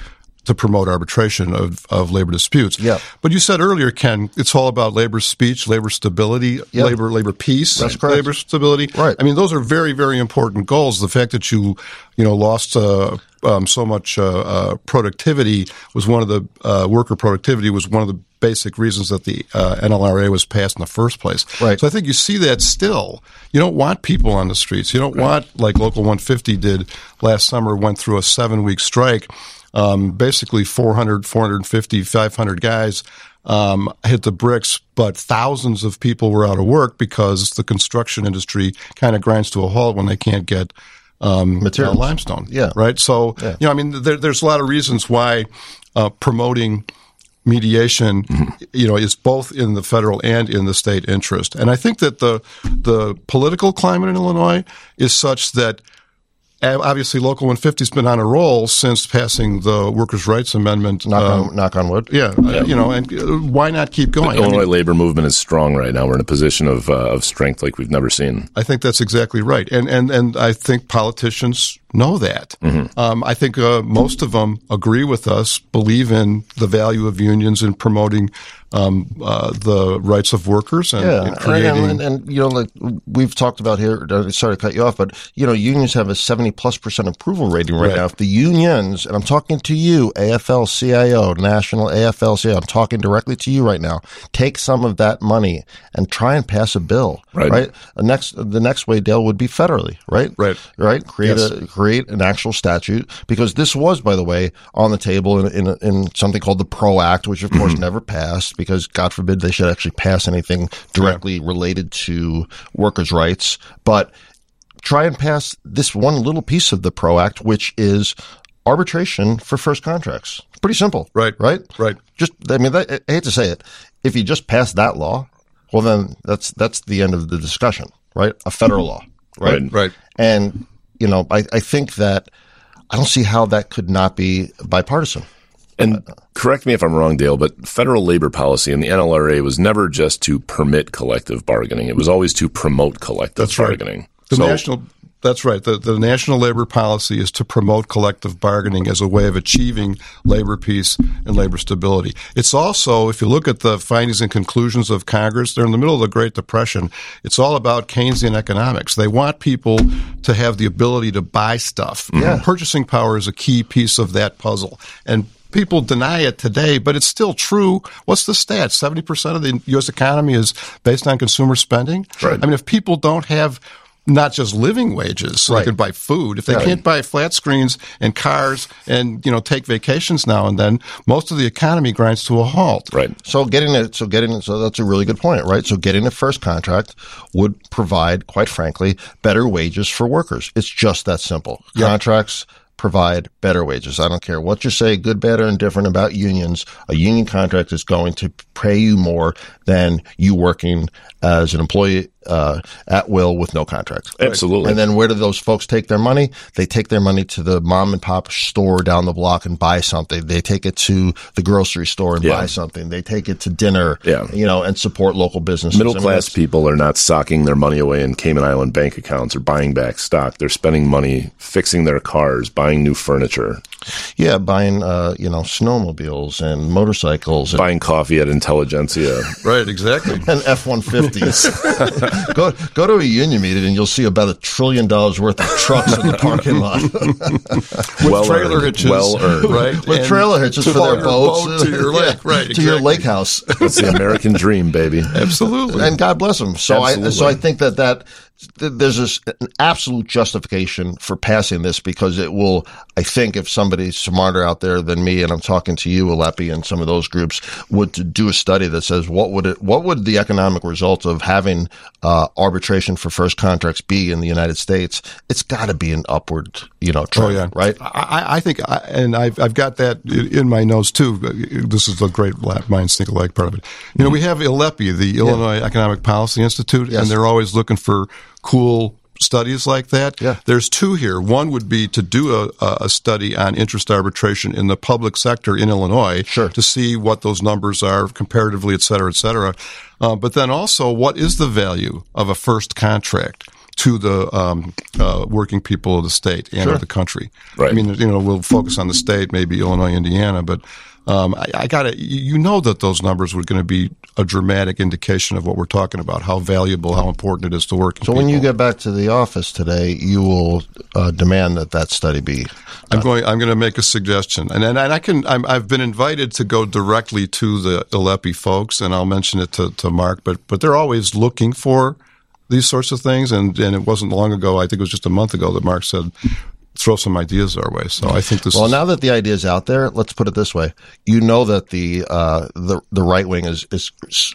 [0.46, 2.78] to promote arbitration of, of labor disputes.
[2.80, 2.98] Yeah.
[3.20, 6.84] But you said earlier, Ken, it's all about labor speech, labor stability, Yeah.
[6.84, 8.16] labor labor peace, That's correct.
[8.16, 8.88] labor stability.
[8.96, 9.16] Right.
[9.18, 11.00] I mean, those are very very important goals.
[11.00, 11.76] The fact that you
[12.16, 16.86] you know lost uh, um, so much uh, uh, productivity was one of the uh,
[16.88, 20.80] worker productivity was one of the basic reasons that the uh, NLRA was passed in
[20.80, 21.44] the first place.
[21.60, 21.80] Right.
[21.80, 23.22] So I think you see that still.
[23.52, 24.92] You don't want people on the streets.
[24.92, 26.90] You don't want like Local 150 did
[27.22, 27.74] last summer.
[27.74, 29.26] Went through a seven week strike.
[29.74, 33.02] Um, basically 400, 450, 500 guys
[33.46, 38.26] um, hit the bricks, but thousands of people were out of work because the construction
[38.26, 40.72] industry kind of grinds to a halt when they can't get
[41.20, 42.46] um, uh, limestone.
[42.50, 42.70] Yeah.
[42.74, 42.98] Right.
[42.98, 43.56] So, yeah.
[43.60, 45.46] you know, I mean, there, there's a lot of reasons why
[45.94, 46.84] uh, promoting
[47.44, 48.24] mediation,
[48.72, 51.54] you know, is both in the federal and in the state interest.
[51.54, 54.64] And I think that the the political climate in Illinois
[54.98, 55.80] is such that
[56.62, 61.06] uh, obviously Local 150 has been on a roll since passing the Workers' Rights Amendment.
[61.06, 62.08] Knock on knock on wood.
[62.10, 64.30] yeah, uh, you know, and uh, why not keep going?
[64.30, 66.06] I, Illinois mean, labor movement is strong right now.
[66.06, 68.48] We're in a position of uh, of strength like we've never seen.
[68.56, 72.56] I think that's exactly right, and and and I think politicians know that.
[72.62, 72.98] Mm-hmm.
[72.98, 77.20] Um, I think uh, most of them agree with us, believe in the value of
[77.20, 78.30] unions in promoting
[78.72, 81.84] um, uh, the rights of workers and, Yeah, and and, creating.
[81.90, 82.68] and, and, you know, like
[83.06, 84.06] we've talked about here.
[84.10, 87.06] uh, Sorry to cut you off, but you know, unions have a seventy plus percent
[87.08, 87.96] approval rating right, Right.
[87.96, 88.04] now.
[88.06, 93.50] If the unions, and I'm talking to you, AFL-CIO, National AFL-CIO, I'm talking directly to
[93.50, 94.00] you right now.
[94.32, 97.22] Take some of that money and try and pass a bill.
[97.32, 97.50] Right.
[97.50, 97.70] Right.
[97.94, 99.96] The next, the next way, Dale, would be federally.
[100.08, 100.32] Right.
[100.36, 100.56] Right.
[100.76, 101.06] Right.
[101.06, 101.50] Create Yes.
[101.50, 105.68] a create an actual statute because this was, by the way, on the table in
[105.68, 107.80] in, in something called the PRO Act, which of course Mm-hmm.
[107.80, 113.58] never passed because God forbid they should actually pass anything directly related to workers' rights.
[113.84, 114.12] But
[114.82, 118.14] try and pass this one little piece of the PRO Act, which is
[118.66, 120.40] arbitration for first contracts.
[120.62, 121.08] Pretty simple.
[121.14, 121.34] Right.
[121.38, 121.60] Right.
[121.78, 121.96] Right.
[122.16, 123.62] Just, I mean, that, I hate to say it.
[124.04, 125.28] If you just pass that law,
[125.72, 128.32] well, then that's that's the end of the discussion, right?
[128.46, 129.02] A federal law,
[129.38, 129.60] right?
[129.62, 129.72] Right.
[129.72, 129.92] Right.
[130.16, 130.66] And
[131.00, 132.30] you know, I, I think that
[132.90, 135.22] I don't see how that could not be bipartisan.
[135.78, 136.02] And
[136.34, 139.88] correct me if I'm wrong, Dale, but federal labor policy and the NLRA was never
[139.90, 141.88] just to permit collective bargaining.
[141.88, 143.68] It was always to promote collective That's right.
[143.78, 144.08] bargaining.
[144.30, 144.82] The So- national.
[145.22, 145.62] That's right.
[145.62, 149.96] The, the national labor policy is to promote collective bargaining as a way of achieving
[150.24, 152.14] labor peace and labor stability.
[152.36, 155.78] It's also, if you look at the findings and conclusions of Congress, they're in the
[155.78, 156.90] middle of the Great Depression.
[157.24, 158.94] It's all about Keynesian economics.
[158.94, 159.78] They want people
[160.22, 162.08] to have the ability to buy stuff.
[162.08, 162.22] Mm-hmm.
[162.22, 162.40] Yeah.
[162.42, 164.78] Purchasing power is a key piece of that puzzle.
[165.06, 167.82] And people deny it today, but it's still true.
[168.04, 168.70] What's the stat?
[168.70, 169.88] 70% of the U.S.
[169.88, 170.52] economy is
[170.84, 172.06] based on consumer spending.
[172.22, 172.38] Right.
[172.40, 173.58] I mean, if people don't have
[174.06, 175.60] not just living wages so Right.
[175.60, 176.64] they can buy food, if they Yeah.
[176.64, 181.30] can't buy flat screens and cars and, you know, take vacations now and then, most
[181.30, 182.88] of the economy grinds to a halt.
[182.92, 183.10] Right.
[183.24, 185.66] So getting it, so getting it, so that's a really good point, right?
[185.66, 186.94] So getting a first contract
[187.34, 190.50] would provide, quite frankly, better wages for workers.
[190.54, 191.62] It's just that simple.
[191.76, 193.98] Contracts provide better wages.
[193.98, 196.66] I don't care what you say, good, bad, or indifferent about unions.
[196.90, 200.88] A union contract is going to pay you more than you working
[201.22, 204.10] as an employee uh, at will with no contract.
[204.20, 204.70] Absolutely.
[204.70, 206.30] And then where do those folks take their money?
[206.54, 209.80] They take their money to the mom and pop store down the block and buy
[209.80, 210.26] something.
[210.26, 212.32] They take it to the grocery store and Yeah.
[212.40, 212.88] buy something.
[212.88, 214.26] They take it to dinner, Yeah.
[214.32, 215.78] you know, and support local businesses.
[215.78, 218.96] Middle I mean, class people are not socking their money away in Cayman Island bank
[218.98, 220.38] accounts or buying back stock.
[220.38, 223.60] They're spending money fixing their cars, buying new furniture,
[224.16, 229.22] Yeah, buying, uh, you know, snowmobiles and motorcycles and, buying coffee at Intelligentsia.
[229.44, 230.14] Right, exactly.
[230.26, 231.46] and F-150s.
[232.34, 235.46] go, go to a union meeting and you'll see about a trillion dollars worth of
[235.58, 236.82] trucks in the parking lot.
[238.02, 238.64] With Well trailer earned.
[238.76, 238.90] hitches.
[238.90, 239.50] Well earned.
[239.50, 239.86] Right.
[239.86, 241.46] With And trailer hitches for their boats.
[241.46, 242.24] boat to your Yeah, lake.
[242.24, 242.54] Right.
[242.54, 243.40] To your lake house.
[243.60, 245.00] That's the American dream, baby.
[245.00, 245.82] Absolutely.
[245.84, 246.56] and God bless them.
[246.56, 248.04] So I so I think that that
[248.56, 253.96] there's this, an absolute justification for passing this because it will, I think, if somebody's
[253.96, 257.08] smarter out there than me, and I'm talking to you, ILEPI, and some of those
[257.08, 261.06] groups, would do a study that says what would it, what would the economic result
[261.06, 261.68] of having
[262.02, 265.00] uh, arbitration for first contracts be in the United States?
[265.28, 267.48] It's got to be an upward, you know, trend, oh, yeah.
[267.54, 267.76] right?
[267.80, 271.16] I, I think, I, and I've, I've got that in my notes too.
[271.16, 272.34] This is a great
[272.68, 273.64] mind think alike part of it.
[273.96, 275.64] You know, we have ILEPI, the Illinois yeah.
[275.64, 277.02] Economic Policy Institute, yes.
[277.02, 278.08] and they're always looking for
[278.46, 280.20] cool studies like that.
[280.20, 280.36] Yeah.
[280.44, 281.20] There's two here.
[281.20, 285.56] One would be to do a, a study on interest arbitration in the public sector
[285.56, 286.48] in Illinois sure.
[286.50, 289.54] to see what those numbers are comparatively, et cetera, et cetera.
[290.00, 293.48] Uh, but then also, what is the value of a first contract?
[293.76, 296.72] to the um, uh, working people of the state and sure.
[296.72, 297.30] of the country.
[297.58, 297.70] Right.
[297.70, 300.62] I mean, you know, we'll focus on the state, maybe Illinois, Indiana, but
[301.06, 304.24] um, I, I got to, you know, that those numbers were going to be a
[304.24, 307.98] dramatic indication of what we're talking about, how valuable, how important it is to work.
[308.04, 310.62] So when you get back to the office today, you will
[310.94, 312.46] uh, demand that that study be.
[312.90, 313.24] I'm going.
[313.24, 315.26] I'm going to make a suggestion, and and, and I can.
[315.26, 319.52] i have been invited to go directly to the ILEPI folks, and I'll mention it
[319.52, 320.22] to, to Mark.
[320.22, 321.96] But but they're always looking for
[322.48, 324.58] these sorts of things, and and it wasn't long ago.
[324.58, 326.12] I think it was just a month ago that Mark said
[326.76, 327.88] throw some ideas our way.
[327.88, 328.54] So I think this.
[328.54, 330.72] Well, is, now that the idea is out there, let's put it this way:
[331.04, 333.90] you know that the uh, the the right wing is is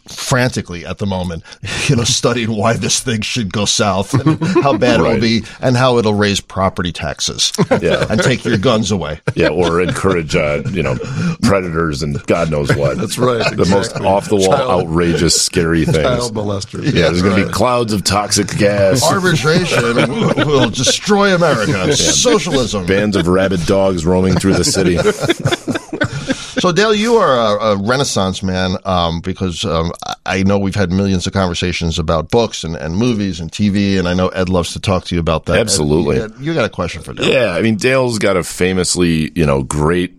[0.08, 1.44] frantically at the moment,
[1.88, 5.12] you know, studying why this thing should go south and how bad right.
[5.12, 7.52] it will be and how it'll raise property taxes,
[7.82, 8.06] yeah.
[8.10, 10.96] and take your guns away, yeah, or encourage uh, you know
[11.44, 12.98] predators and God knows what.
[12.98, 13.38] That's right.
[13.56, 13.70] The exactly.
[13.70, 15.98] most off the wall, outrageous, scary things.
[15.98, 16.84] Child molesters.
[16.86, 19.04] Yeah, yeah there's going to be clouds of toxic gas.
[19.04, 20.08] Arbitration
[20.48, 21.94] will destroy America.
[21.94, 22.86] So socialism.
[22.86, 24.98] Bands of rabid dogs roaming through the city.
[26.62, 29.91] so, Dale, you are a, a renaissance man um, because um,
[30.26, 34.08] I know we've had millions of conversations about books and, and, movies and TV, and
[34.08, 35.58] I know Ed loves to talk to you about that.
[35.58, 36.20] Absolutely.
[36.20, 37.30] Ed, you got a question for Dale?
[37.30, 40.13] Yeah, I mean, Dale's got a famously, you know, great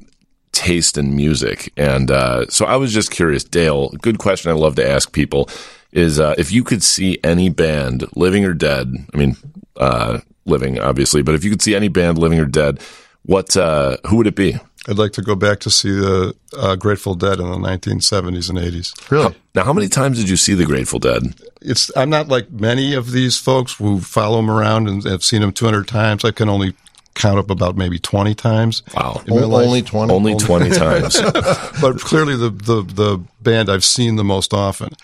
[0.53, 3.91] taste in music, and uh, so I was just curious, Dale.
[3.91, 4.51] Good question.
[4.51, 5.49] I love to ask people
[5.93, 8.93] is uh, if you could see any band, living or dead.
[9.13, 9.37] I mean,
[9.77, 12.81] uh, living, obviously, but if you could see any band, living or dead,
[13.25, 14.59] what uh, who would it be?
[14.89, 18.59] I'd like to go back to see the uh, Grateful Dead in the 1970s and
[18.59, 19.11] 80s.
[19.13, 19.35] Really?
[19.55, 21.23] Now, how many times did you see the Grateful Dead?
[21.61, 25.41] It's I'm not like many of these folks who follow them around and have seen
[25.41, 26.25] them 200 times.
[26.25, 26.75] I can only
[27.15, 28.83] count up about maybe 20 times.
[28.95, 29.23] Wow.
[29.31, 30.13] Only 20?
[30.13, 31.21] Only 20 times.
[31.81, 34.95] but clearly the, the, the band I've seen the most often.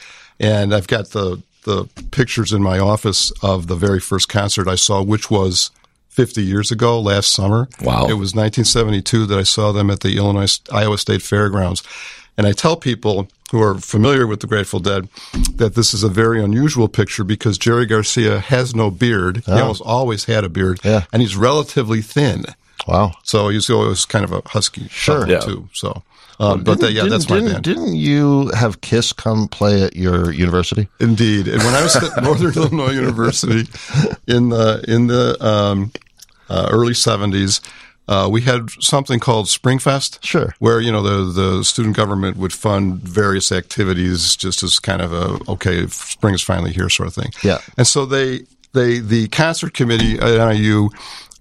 [0.40, 4.74] And I've got the the pictures in my office of the very first concert I
[4.74, 5.70] saw, which was
[6.08, 7.68] 50 years ago, last summer.
[7.82, 8.06] Wow.
[8.08, 11.82] It was 1972 that I saw them at the Illinois Iowa State Fairgrounds.
[12.38, 15.08] And I tell people who are familiar with the Grateful Dead
[15.56, 19.42] that this is a very unusual picture because Jerry Garcia has no beard.
[19.46, 19.54] Oh.
[19.54, 19.62] He ah.
[19.62, 20.80] almost always had a beard.
[20.82, 21.04] Yeah.
[21.12, 22.44] And he's relatively thin.
[22.86, 23.12] Wow.
[23.24, 24.88] So he's always kind of a husky.
[24.88, 25.28] Sure.
[25.28, 25.40] Yeah.
[25.40, 25.68] Too.
[25.74, 26.02] So
[26.40, 27.64] um, but that, yeah, that's my didn't, band.
[27.64, 30.88] Didn't you have Kiss come play at your university?
[31.00, 31.48] Indeed.
[31.48, 33.70] And when I was at Northern Illinois University
[34.26, 35.92] in the in the um,
[36.48, 37.60] uh, early seventies,
[38.08, 40.24] uh, we had something called Springfest.
[40.24, 40.54] Sure.
[40.58, 45.12] Where, you know, the, the student government would fund various activities just as kind of
[45.12, 47.30] a, okay, spring is finally here sort of thing.
[47.42, 47.58] Yeah.
[47.76, 50.88] And so they, they, the concert committee at NIU,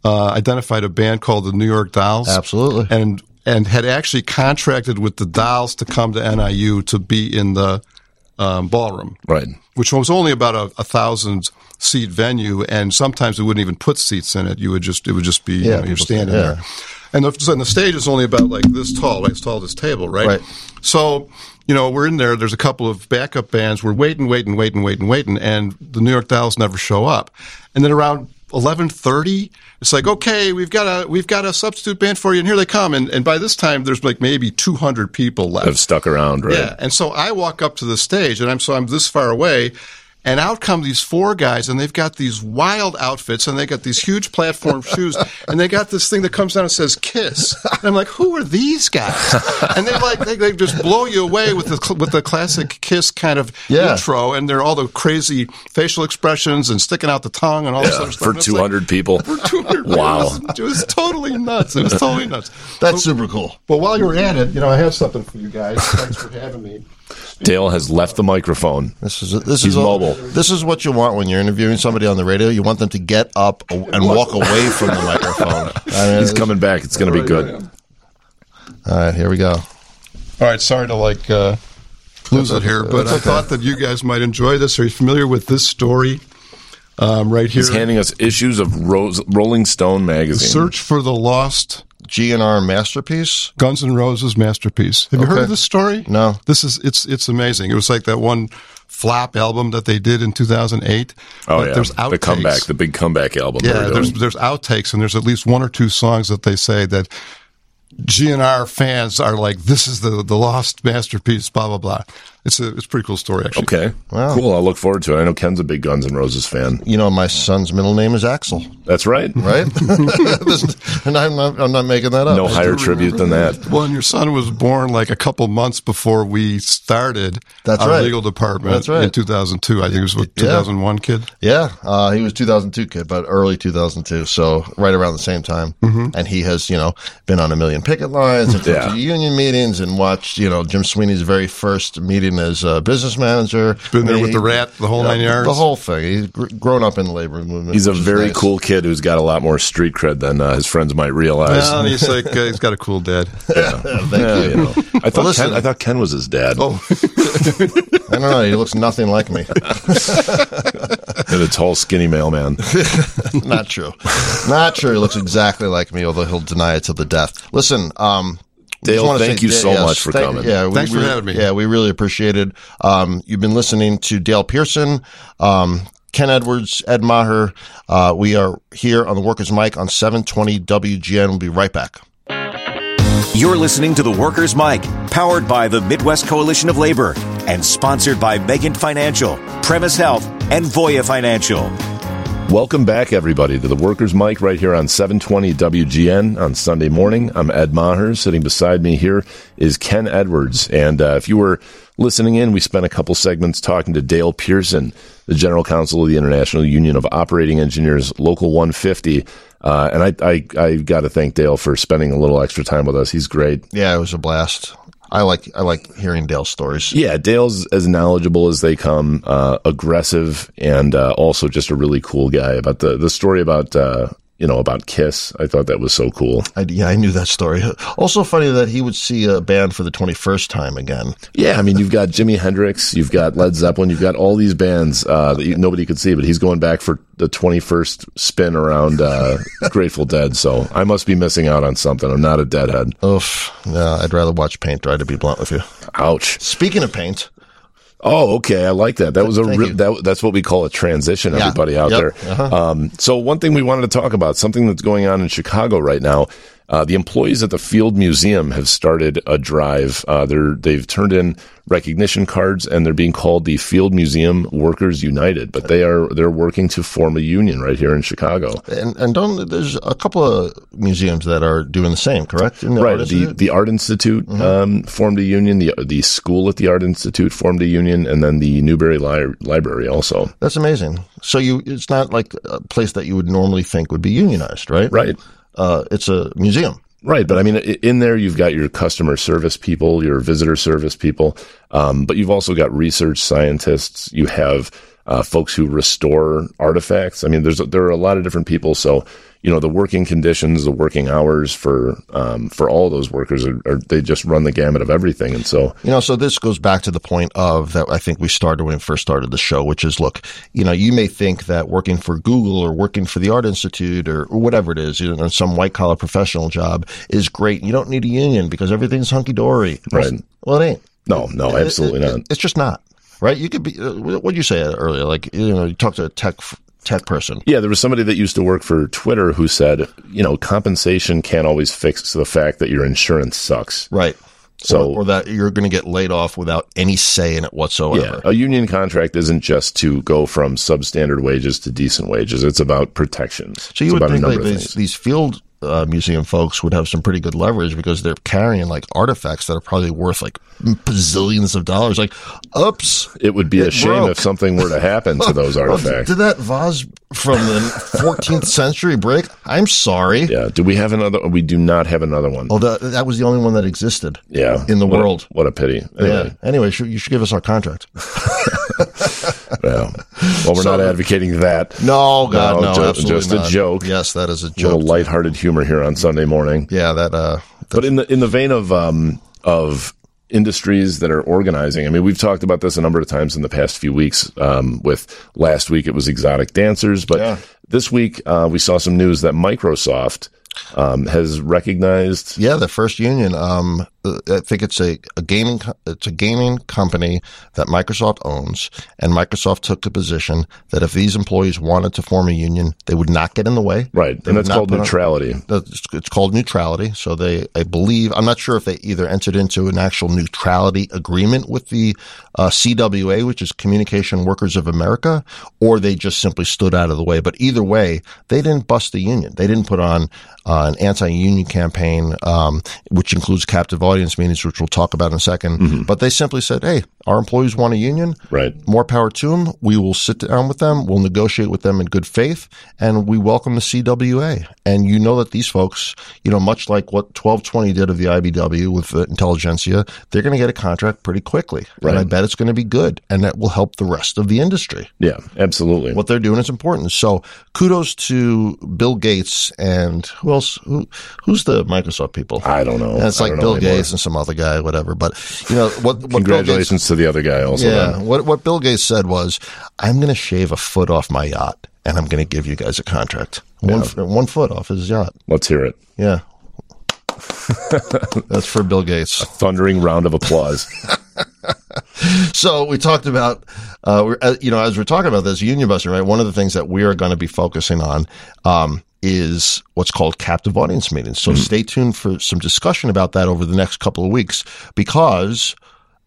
[0.03, 2.27] uh, identified a band called the New York Dolls.
[2.29, 2.87] Absolutely.
[2.89, 7.53] And and had actually contracted with the Dolls to come to NIU to be in
[7.53, 7.81] the
[8.37, 9.47] um, ballroom, right?
[9.75, 13.97] Which was only about a, a, thousand seat venue, and sometimes we wouldn't even put
[13.97, 14.59] seats in it.
[14.59, 16.41] You would just it would just be yeah, you know, you're standing yeah.
[16.41, 16.61] there,
[17.13, 19.63] and the, so the stage is only about like this tall, like as tall as
[19.63, 20.27] this table, right?
[20.27, 20.41] Right.
[20.81, 21.29] So
[21.67, 22.35] you know, we're in there.
[22.35, 23.81] There's a couple of backup bands.
[23.81, 27.31] We're waiting, waiting, waiting, waiting, waiting, and the New York Dolls never show up.
[27.73, 31.99] And then around eleven thirty, it's like, okay, we've got a we've got a substitute
[31.99, 32.93] band for you, and here they come.
[32.93, 35.67] And and by this time, there's like maybe two hundred people left.
[35.67, 36.55] Have stuck around, right?
[36.55, 36.75] Yeah.
[36.79, 39.71] And so I walk up to the stage, and I'm so I'm this far away,
[40.27, 43.83] and out come these four guys, and they've got these wild outfits, and they got
[43.83, 45.15] these huge platform shoes,
[45.47, 48.35] and they got this thing that comes down and says "Kiss." And I'm like, "Who
[48.35, 49.35] are these guys?"
[49.77, 53.11] And they like they, they just blow you away with the with the classic Kiss
[53.11, 53.93] kind of yeah.
[53.93, 57.83] intro, and they're all the crazy facial expressions and sticking out the tongue and all
[57.83, 58.15] yeah, this stuff.
[58.15, 59.19] For 200 like, people.
[59.19, 61.75] For 200 wow, it was, it was, totally nuts.
[61.75, 62.51] It was totally nuts.
[62.79, 63.55] That's super cool.
[63.67, 65.77] But while you're at it, you know, I have something for you guys.
[65.79, 66.83] Thanks for having me.
[67.39, 68.93] Dale has left the microphone.
[69.01, 70.13] This is this He's is mobile.
[70.13, 72.49] This is what you want when you're interviewing somebody on the radio.
[72.49, 75.71] You want them to get up and walk away from the microphone.
[75.93, 76.83] I mean, He's coming back.
[76.83, 77.69] It's going to be good.
[78.89, 79.51] All right, here we go.
[79.51, 81.55] All right, sorry to like uh,
[82.31, 84.79] lose it here, but I thought that you guys might enjoy this.
[84.79, 86.19] Are you familiar with this story
[86.99, 87.61] um, right here.
[87.61, 90.49] He's handing us issues of Rose, Rolling Stone magazine.
[90.49, 93.51] Search for the lost GNR masterpiece.
[93.57, 95.07] Guns N' Roses masterpiece.
[95.11, 96.03] Have you heard of this story?
[96.07, 96.35] No.
[96.45, 97.71] This is it's it's amazing.
[97.71, 98.47] It was like that one
[98.87, 101.13] flop album that they did in 2008.
[101.47, 102.21] Oh But yeah, there's the outtakes.
[102.21, 103.61] comeback, the big comeback album.
[103.63, 104.19] Yeah, there's doing.
[104.19, 107.09] there's outtakes and there's at least one or two songs that they say that
[108.01, 111.49] GNR fans are like, this is the the lost masterpiece.
[111.49, 112.03] Blah blah blah.
[112.47, 113.63] It's a it's a pretty cool story actually.
[113.63, 113.93] okay.
[114.09, 114.53] Cool.
[114.53, 115.21] I'll look forward to it.
[115.21, 116.81] I know Ken's a big Guns N' Roses fan.
[116.85, 119.31] You know, my son's middle name is Axel, That's right.
[119.35, 119.67] right?
[121.05, 122.35] And I'm not, I'm not making that up.
[122.37, 123.67] No higher tribute than that.
[123.67, 127.89] Well, and your son was born like a couple months before we started That's our
[127.89, 128.03] right.
[128.03, 129.03] legal department That's right.
[129.03, 129.79] in 2002.
[129.81, 131.29] I think it was what, 2001 kid.
[131.41, 135.73] Yeah, uh, he was 2002 kid, but early 2002, so right around the same time.
[135.81, 136.09] Mm-hmm.
[136.15, 136.93] And he has, you know,
[137.25, 138.93] been on a million picket lines and Yeah.
[138.95, 143.75] union meetings and watched, you know, Jim Sweeney's very first meeting as a business manager.
[143.91, 145.47] Been there I mean, with the rat, the whole yeah, nine yards.
[145.47, 146.03] The whole thing.
[146.03, 147.73] He's grown up in the labor movement.
[147.73, 148.35] He's a very nice.
[148.37, 151.69] cool kid who's got a lot more street cred than uh, his friends might realize.
[151.69, 153.27] Well, and he's like uh, he's got a cool dad.
[153.47, 154.49] Thank Yeah, you.
[154.49, 154.73] you know.
[155.03, 156.57] I thought listen- Ken, I thought Ken was his dad.
[156.59, 158.43] Oh, I don't know.
[158.43, 159.45] He looks nothing like me.
[161.29, 162.57] And a tall, skinny mailman.
[163.43, 163.91] Not true.
[164.47, 164.91] Not true.
[164.91, 167.51] He looks exactly like me, although he'll deny it to the death.
[167.53, 168.46] Listen, um, we
[168.83, 170.43] Dale, just wanna thank say- you so yes, much for thank- coming.
[170.47, 171.33] Yeah, we Thanks for really- having me.
[171.35, 172.51] Yeah, we really appreciate it.
[172.81, 175.01] Um, you've been listening to Dale Pierson,
[175.39, 175.81] um,
[176.13, 177.53] Ken Edwards, Ed Maher.
[177.89, 181.29] Uh, we are here on the Workers' Mic on 720 WGN.
[181.29, 181.99] We'll be right back.
[183.33, 187.13] You're listening to the Workers' Mic, powered by the Midwest Coalition of Labor
[187.45, 191.69] and sponsored by Megan Financial, Premise Health, and Voya Financial.
[192.49, 197.29] Welcome back, everybody, to the Workers' Mic right here on 720 WGN on Sunday morning.
[197.35, 198.15] I'm Ed Maher.
[198.15, 199.25] Sitting beside me here
[199.57, 200.69] is Ken Edwards.
[200.69, 201.59] And uh, if you were
[201.97, 204.93] listening in, we spent a couple segments talking to Dale Pierson,
[205.25, 209.25] the General Counsel of the International Union of Operating Engineers, Local 150.
[209.59, 212.85] Uh, and I, I, I got to thank Dale for spending a little extra time
[212.85, 213.11] with us.
[213.11, 213.65] He's great.
[213.73, 214.73] Yeah, it was a blast.
[215.11, 216.91] I like I like hearing Dale's stories.
[216.93, 222.01] Yeah, Dale's as knowledgeable as they come, uh, aggressive, and uh, also just a really
[222.01, 222.53] cool guy.
[222.53, 226.09] About the the story about uh, you know about Kiss, I thought that was so
[226.11, 226.43] cool.
[226.55, 227.63] I, yeah, I knew that story.
[227.97, 231.13] Also funny that he would see a band for the 21st time again.
[231.33, 234.53] Yeah, I mean you've got Jimi Hendrix, you've got Led Zeppelin, you've got all these
[234.53, 238.05] bands uh, that you, nobody could see, but he's going back for the twenty first
[238.17, 239.37] spin around uh,
[239.69, 240.37] Grateful Dead.
[240.37, 242.09] So I must be missing out on something.
[242.09, 242.93] I'm not a deadhead.
[243.03, 243.51] Oof.
[243.65, 245.59] Yeah, I'd rather watch paint dry, to be blunt with you.
[245.95, 246.39] Ouch.
[246.39, 247.29] Speaking of paint,
[248.01, 248.65] Oh, okay.
[248.65, 249.15] I like that.
[249.15, 251.33] That was a re- that, that's what we call a transition.
[251.33, 251.47] Yeah.
[251.47, 251.99] Everybody out Yep.
[251.99, 252.31] there.
[252.31, 252.55] Uh-huh.
[252.71, 255.79] Um, so one thing we wanted to talk about, something that's going on in Chicago
[255.79, 256.27] right now.
[256.69, 260.03] Uh, the employees at the Field Museum have started a drive.
[260.07, 261.37] Uh, they're they've turned in
[261.69, 265.51] recognition cards and they're being called the Field Museum Workers United.
[265.51, 268.53] But they are they're working to form a union right here in Chicago.
[268.67, 272.59] and and don't there's a couple of museums that are doing the same, correct?
[272.61, 272.99] The Right.
[272.99, 273.37] Art The Institute?
[273.37, 274.41] the Art Institute Mm-hmm.
[274.41, 275.59] um, formed a union.
[275.59, 279.35] The the school at the Art Institute formed a union, and then the Newberry Li-
[279.41, 280.29] Library also.
[280.41, 280.99] That's amazing.
[281.21, 284.69] So you, it's not like a place that you would normally think would be unionized,
[284.69, 284.91] right?
[284.91, 285.15] Right.
[285.57, 286.81] Uh, it's a museum.
[287.03, 290.95] Right, but I mean, in there you've got your customer service people, your visitor service
[290.95, 291.37] people,
[291.71, 294.11] um, but you've also got research scientists.
[294.11, 294.71] You have
[295.05, 297.23] uh, folks who restore artifacts.
[297.23, 298.73] I mean, there's there are a lot of different people.
[298.73, 299.05] So,
[299.41, 303.61] you know, the working conditions, the working hours for um, for all those workers are,
[303.65, 305.33] are they just run the gamut of everything.
[305.35, 308.19] And so, You know, so this goes back to the point of that I think
[308.19, 310.21] we started when we first started the show, which is look,
[310.53, 314.07] you know, you may think that working for Google or working for the Art Institute
[314.07, 317.63] or, or whatever it is, you know, some white collar professional job is great.
[317.63, 319.79] You don't need a union because everything's hunky dory.
[319.91, 320.13] Right.
[320.45, 320.81] Well, it ain't.
[321.07, 322.25] no, no, absolutely It- it- not.
[322.31, 322.81] It's just not.
[323.19, 323.35] Right?
[323.37, 325.03] You could be, uh, what did you say earlier?
[325.03, 326.35] Like, you know, you talk to a tech,
[326.87, 327.41] tech person.
[327.45, 331.21] Yeah, there was somebody that used to work for Twitter who said, you know, compensation
[331.21, 333.91] can't always fix the fact that your insurance sucks.
[333.91, 334.15] Right.
[334.59, 337.53] So- or, or that you're going to get laid off without any say in it
[337.53, 338.21] whatsoever.
[338.23, 342.43] Yeah, a union contract isn't just to go from substandard wages to decent wages.
[342.43, 343.69] It's about protections.
[343.75, 346.87] So you it's would about think like these, these field uh, museum folks would have
[346.87, 351.55] some pretty good leverage because they're carrying like artifacts that are probably worth like bazillions
[351.55, 351.97] of dollars.
[351.97, 352.13] Like,
[352.57, 354.11] oops, It would be a shame broke.
[354.11, 356.09] if something were to happen to those artifacts.
[356.09, 357.59] Did that vase from the
[358.01, 359.25] 14th century break?
[359.45, 360.21] I'm sorry.
[360.21, 360.49] Yeah.
[360.53, 361.27] Do we have another?
[361.27, 362.47] We do not have another one.
[362.51, 364.19] Oh, that, that was the only one that existed.
[364.29, 364.65] yeah.
[364.67, 365.27] in the What a- world.
[365.31, 365.81] what a pity.
[365.99, 366.47] Anyway, Yeah.
[366.47, 367.87] Anyway, you should give us our contract.
[369.63, 369.91] yeah.
[370.45, 371.81] Well, we're not advocating that.
[371.81, 373.85] No, God, No, no, ju- absolutely just a joke.
[373.85, 374.71] Yes, that is a joke.
[374.71, 376.67] A little lighthearted humor here on Sunday morning.
[376.71, 377.39] Yeah, that uh,
[377.69, 379.93] But in the in the vein of um of
[380.29, 381.85] industries that are organizing.
[381.85, 384.31] I mean, we've talked about this a number of times in the past few weeks.
[384.37, 387.37] Um, with last week, it was exotic dancers, but yeah.
[387.69, 390.29] this week uh, we saw some news that Microsoft
[390.75, 392.37] um, has recognized.
[392.37, 393.35] Yeah, the first union.
[393.35, 393.85] Um,
[394.29, 397.21] I think it's a, a gaming it's a gaming company
[397.53, 402.27] that Microsoft owns, and Microsoft took the position that if these employees wanted to form
[402.27, 403.89] a union, they would not get in the way.
[403.93, 405.33] Right, they and that's called neutrality.
[405.33, 406.91] On, it's called neutrality.
[406.93, 410.87] So they, I believe, I'm not sure if they either entered into an actual neutrality
[410.91, 411.95] agreement with the
[412.35, 415.23] uh, CWA, which is Communication Workers of America,
[415.59, 417.19] or they just simply stood out of the way.
[417.19, 419.33] But either way, they didn't bust the union.
[419.35, 420.09] They didn't put on
[420.45, 425.15] uh, an anti-union campaign, um, which includes captive audience meetings, which we'll talk about in
[425.15, 425.81] a 2nd mm-hmm.
[425.83, 428.15] But they simply said, "Hey, our employees want a union.
[428.29, 428.53] Right.
[428.67, 429.53] More power to them.
[429.61, 430.85] We will sit down with them.
[430.85, 434.45] We'll negotiate with them in good faith, and we welcome the CWA.
[434.65, 438.05] And you know that these folks, you know, much like what 1220 did of the
[438.05, 441.91] IBW with the intelligentsia, they're going to get a contract pretty quickly, right.
[441.91, 444.27] and I bet it's going to be good, and that will help the rest of
[444.27, 444.89] the industry.
[444.99, 445.93] Yeah, absolutely.
[445.93, 446.91] What they're doing is important.
[446.91, 447.23] So
[447.53, 450.59] kudos to Bill Gates and who else?
[450.65, 450.87] Who,
[451.23, 452.41] who's the Microsoft people?
[452.43, 452.95] I don't know.
[452.95, 454.95] And it's like Bill Gates and some other guy, whatever.
[454.95, 455.13] But
[455.49, 456.01] you know what?
[456.01, 457.67] what Congratulations Gates, to the other guy also.
[457.67, 457.91] Yeah.
[457.91, 458.05] Then.
[458.05, 459.39] What what Bill Gates said was,
[459.79, 462.55] "I'm going to shave a foot off my yacht, and I'm going to give you
[462.55, 463.41] guys a contract.
[463.59, 464.03] One yeah.
[464.03, 465.13] one foot off his yacht.
[465.27, 465.75] Let's hear it.
[465.97, 466.19] Yeah.
[468.27, 469.21] That's for Bill Gates.
[469.21, 470.67] A thundering round of applause.
[472.33, 473.45] so we talked about,
[473.83, 476.01] uh, uh, you know, as we're talking about this union busting, right?
[476.01, 478.05] One of the things that we are going to be focusing on
[478.45, 481.21] um, is what's called captive audience meetings.
[481.21, 481.41] So mm-hmm.
[481.41, 484.43] stay tuned for some discussion about that over the next couple of weeks
[484.75, 485.55] because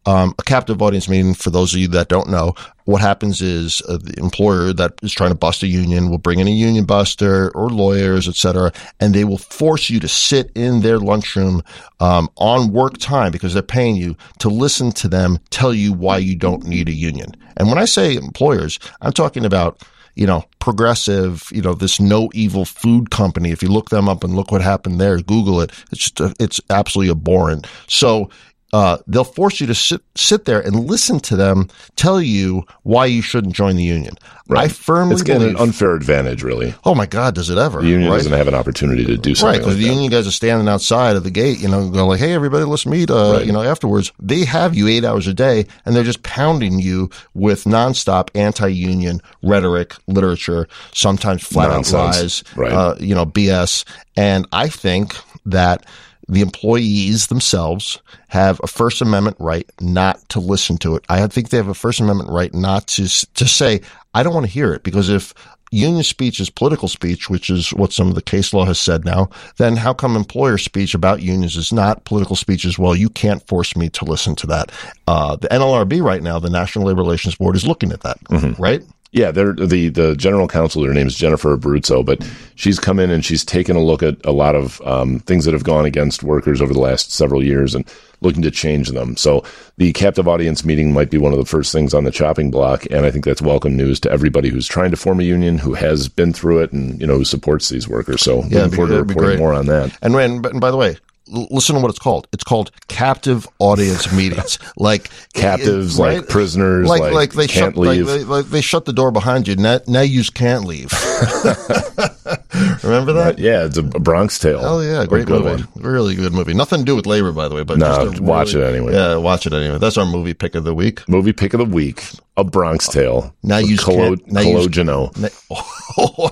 [0.07, 3.83] um, a captive audience meeting, for those of you that don't know, what happens is
[3.89, 6.85] uh, the employer that is trying to bust a union will bring in a union
[6.85, 11.63] buster or lawyers, et cetera, and they will force you to sit in their lunchroom
[12.01, 16.19] um, on work time because they're paying you to listen to them tell you why
[16.19, 17.33] you don't need a union.
[17.57, 19.83] And when I say employers, I'm talking about
[20.17, 23.53] you know, progressive, you know, this no evil food company.
[23.53, 25.71] If you look them up and look what happened there, Google it.
[25.93, 27.67] It's just, a, it's absolutely abhorrent.
[27.87, 28.29] So
[28.73, 33.07] uh, they'll force you to sit sit there and listen to them tell you why
[33.07, 34.15] you shouldn't join the union.
[34.49, 34.65] Right.
[34.65, 36.75] I firmly it's believe, an unfair advantage, really.
[36.85, 37.81] Oh my God, does it ever?
[37.81, 38.17] The union right?
[38.17, 39.53] doesn't have an opportunity to do something.
[39.53, 39.95] Right, because like the that.
[39.95, 42.87] union guys are standing outside of the gate, you know, going like, "Hey, everybody, let's
[42.87, 43.47] meet." Uh, right.
[43.47, 47.11] You know, afterwards, they have you eight hours a day, and they're just pounding you
[47.35, 51.95] with nonstop anti-union rhetoric, literature, sometimes flat Nonsense.
[51.95, 52.73] out lies, right.
[52.73, 53.85] uh, you know, BS.
[54.17, 55.15] And I think
[55.47, 55.87] that
[56.31, 61.05] the employees themselves have a First Amendment right not to listen to it.
[61.09, 63.81] I think they have a First Amendment right not to to say,
[64.15, 65.35] I don't want to hear it because if
[65.71, 69.05] union speech is political speech, which is what some of the case law has said
[69.05, 72.95] now, then how come employer speech about unions is not political speech as well?
[72.95, 74.73] You can't force me to listen to that.
[75.07, 78.61] Uh, the NLRB right now, the National Labor Relations Board, is looking at that, mm-hmm.
[78.61, 78.83] right?
[79.13, 80.85] Yeah, they're, the the general counsel.
[80.85, 84.25] Her name is Jennifer Abruzzo, but she's come in and she's taken a look at
[84.25, 87.75] a lot of um, things that have gone against workers over the last several years
[87.75, 87.85] and
[88.21, 89.17] looking to change them.
[89.17, 89.43] So
[89.79, 92.87] the captive audience meeting might be one of the first things on the chopping block,
[92.91, 95.75] and I think that's welcome news to everybody who's trying to form a union, who
[95.75, 98.23] has been through it, and you know who supports these workers.
[98.23, 99.97] So yeah, looking forward to reporting more on that.
[100.03, 100.99] And, and, and by the way,
[101.31, 102.29] listen to what it's called.
[102.33, 104.59] It's called captive audience meetings.
[104.77, 106.19] Like captives, it, right?
[106.19, 108.07] like prisoners, like, like, like they can't shut, leave.
[108.07, 109.57] Like, they, like they shut the door behind you.
[109.57, 110.93] Now, now you can't leave.
[112.83, 113.37] Remember that?
[113.39, 114.61] Yeah, it's a Bronx Tale.
[114.63, 115.63] Oh yeah, great movie.
[115.63, 115.69] One.
[115.77, 116.55] Really good movie.
[116.55, 117.65] Nothing to do with labor, by the way.
[117.65, 118.93] But no, watch it anyway.
[118.93, 119.79] Yeah, watch it anyway.
[119.79, 121.09] That's our movie pick of the week.
[121.09, 122.05] Movie pick of the week.
[122.37, 123.35] A Bronx Tale.
[123.43, 124.27] Now you can't.
[124.31, 125.13] Now Calogero.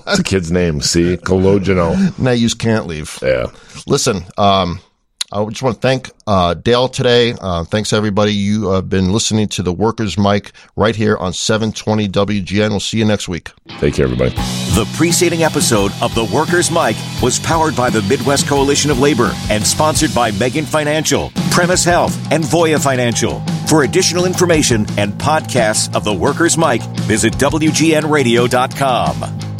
[0.07, 0.80] It's a kid's name.
[0.80, 2.18] See, Calogero.
[2.18, 3.18] Now you can't leave.
[3.22, 3.46] Yeah.
[3.86, 4.24] Listen.
[4.36, 4.80] Um,
[5.31, 7.35] I just want to thank uh, Dale today.
[7.39, 8.33] Uh, thanks everybody.
[8.33, 12.70] You have been listening to the Workers Mic right here on 720 WGN.
[12.70, 13.51] We'll see you next week.
[13.79, 14.31] Take care, everybody.
[14.31, 19.31] The preceding episode of the Workers Mic was powered by the Midwest Coalition of Labor
[19.51, 23.41] and sponsored by Megan Financial, Premise Health, and Voya Financial.
[23.68, 29.57] For additional information and podcasts of the Workers Mic, visit WGNradio.com.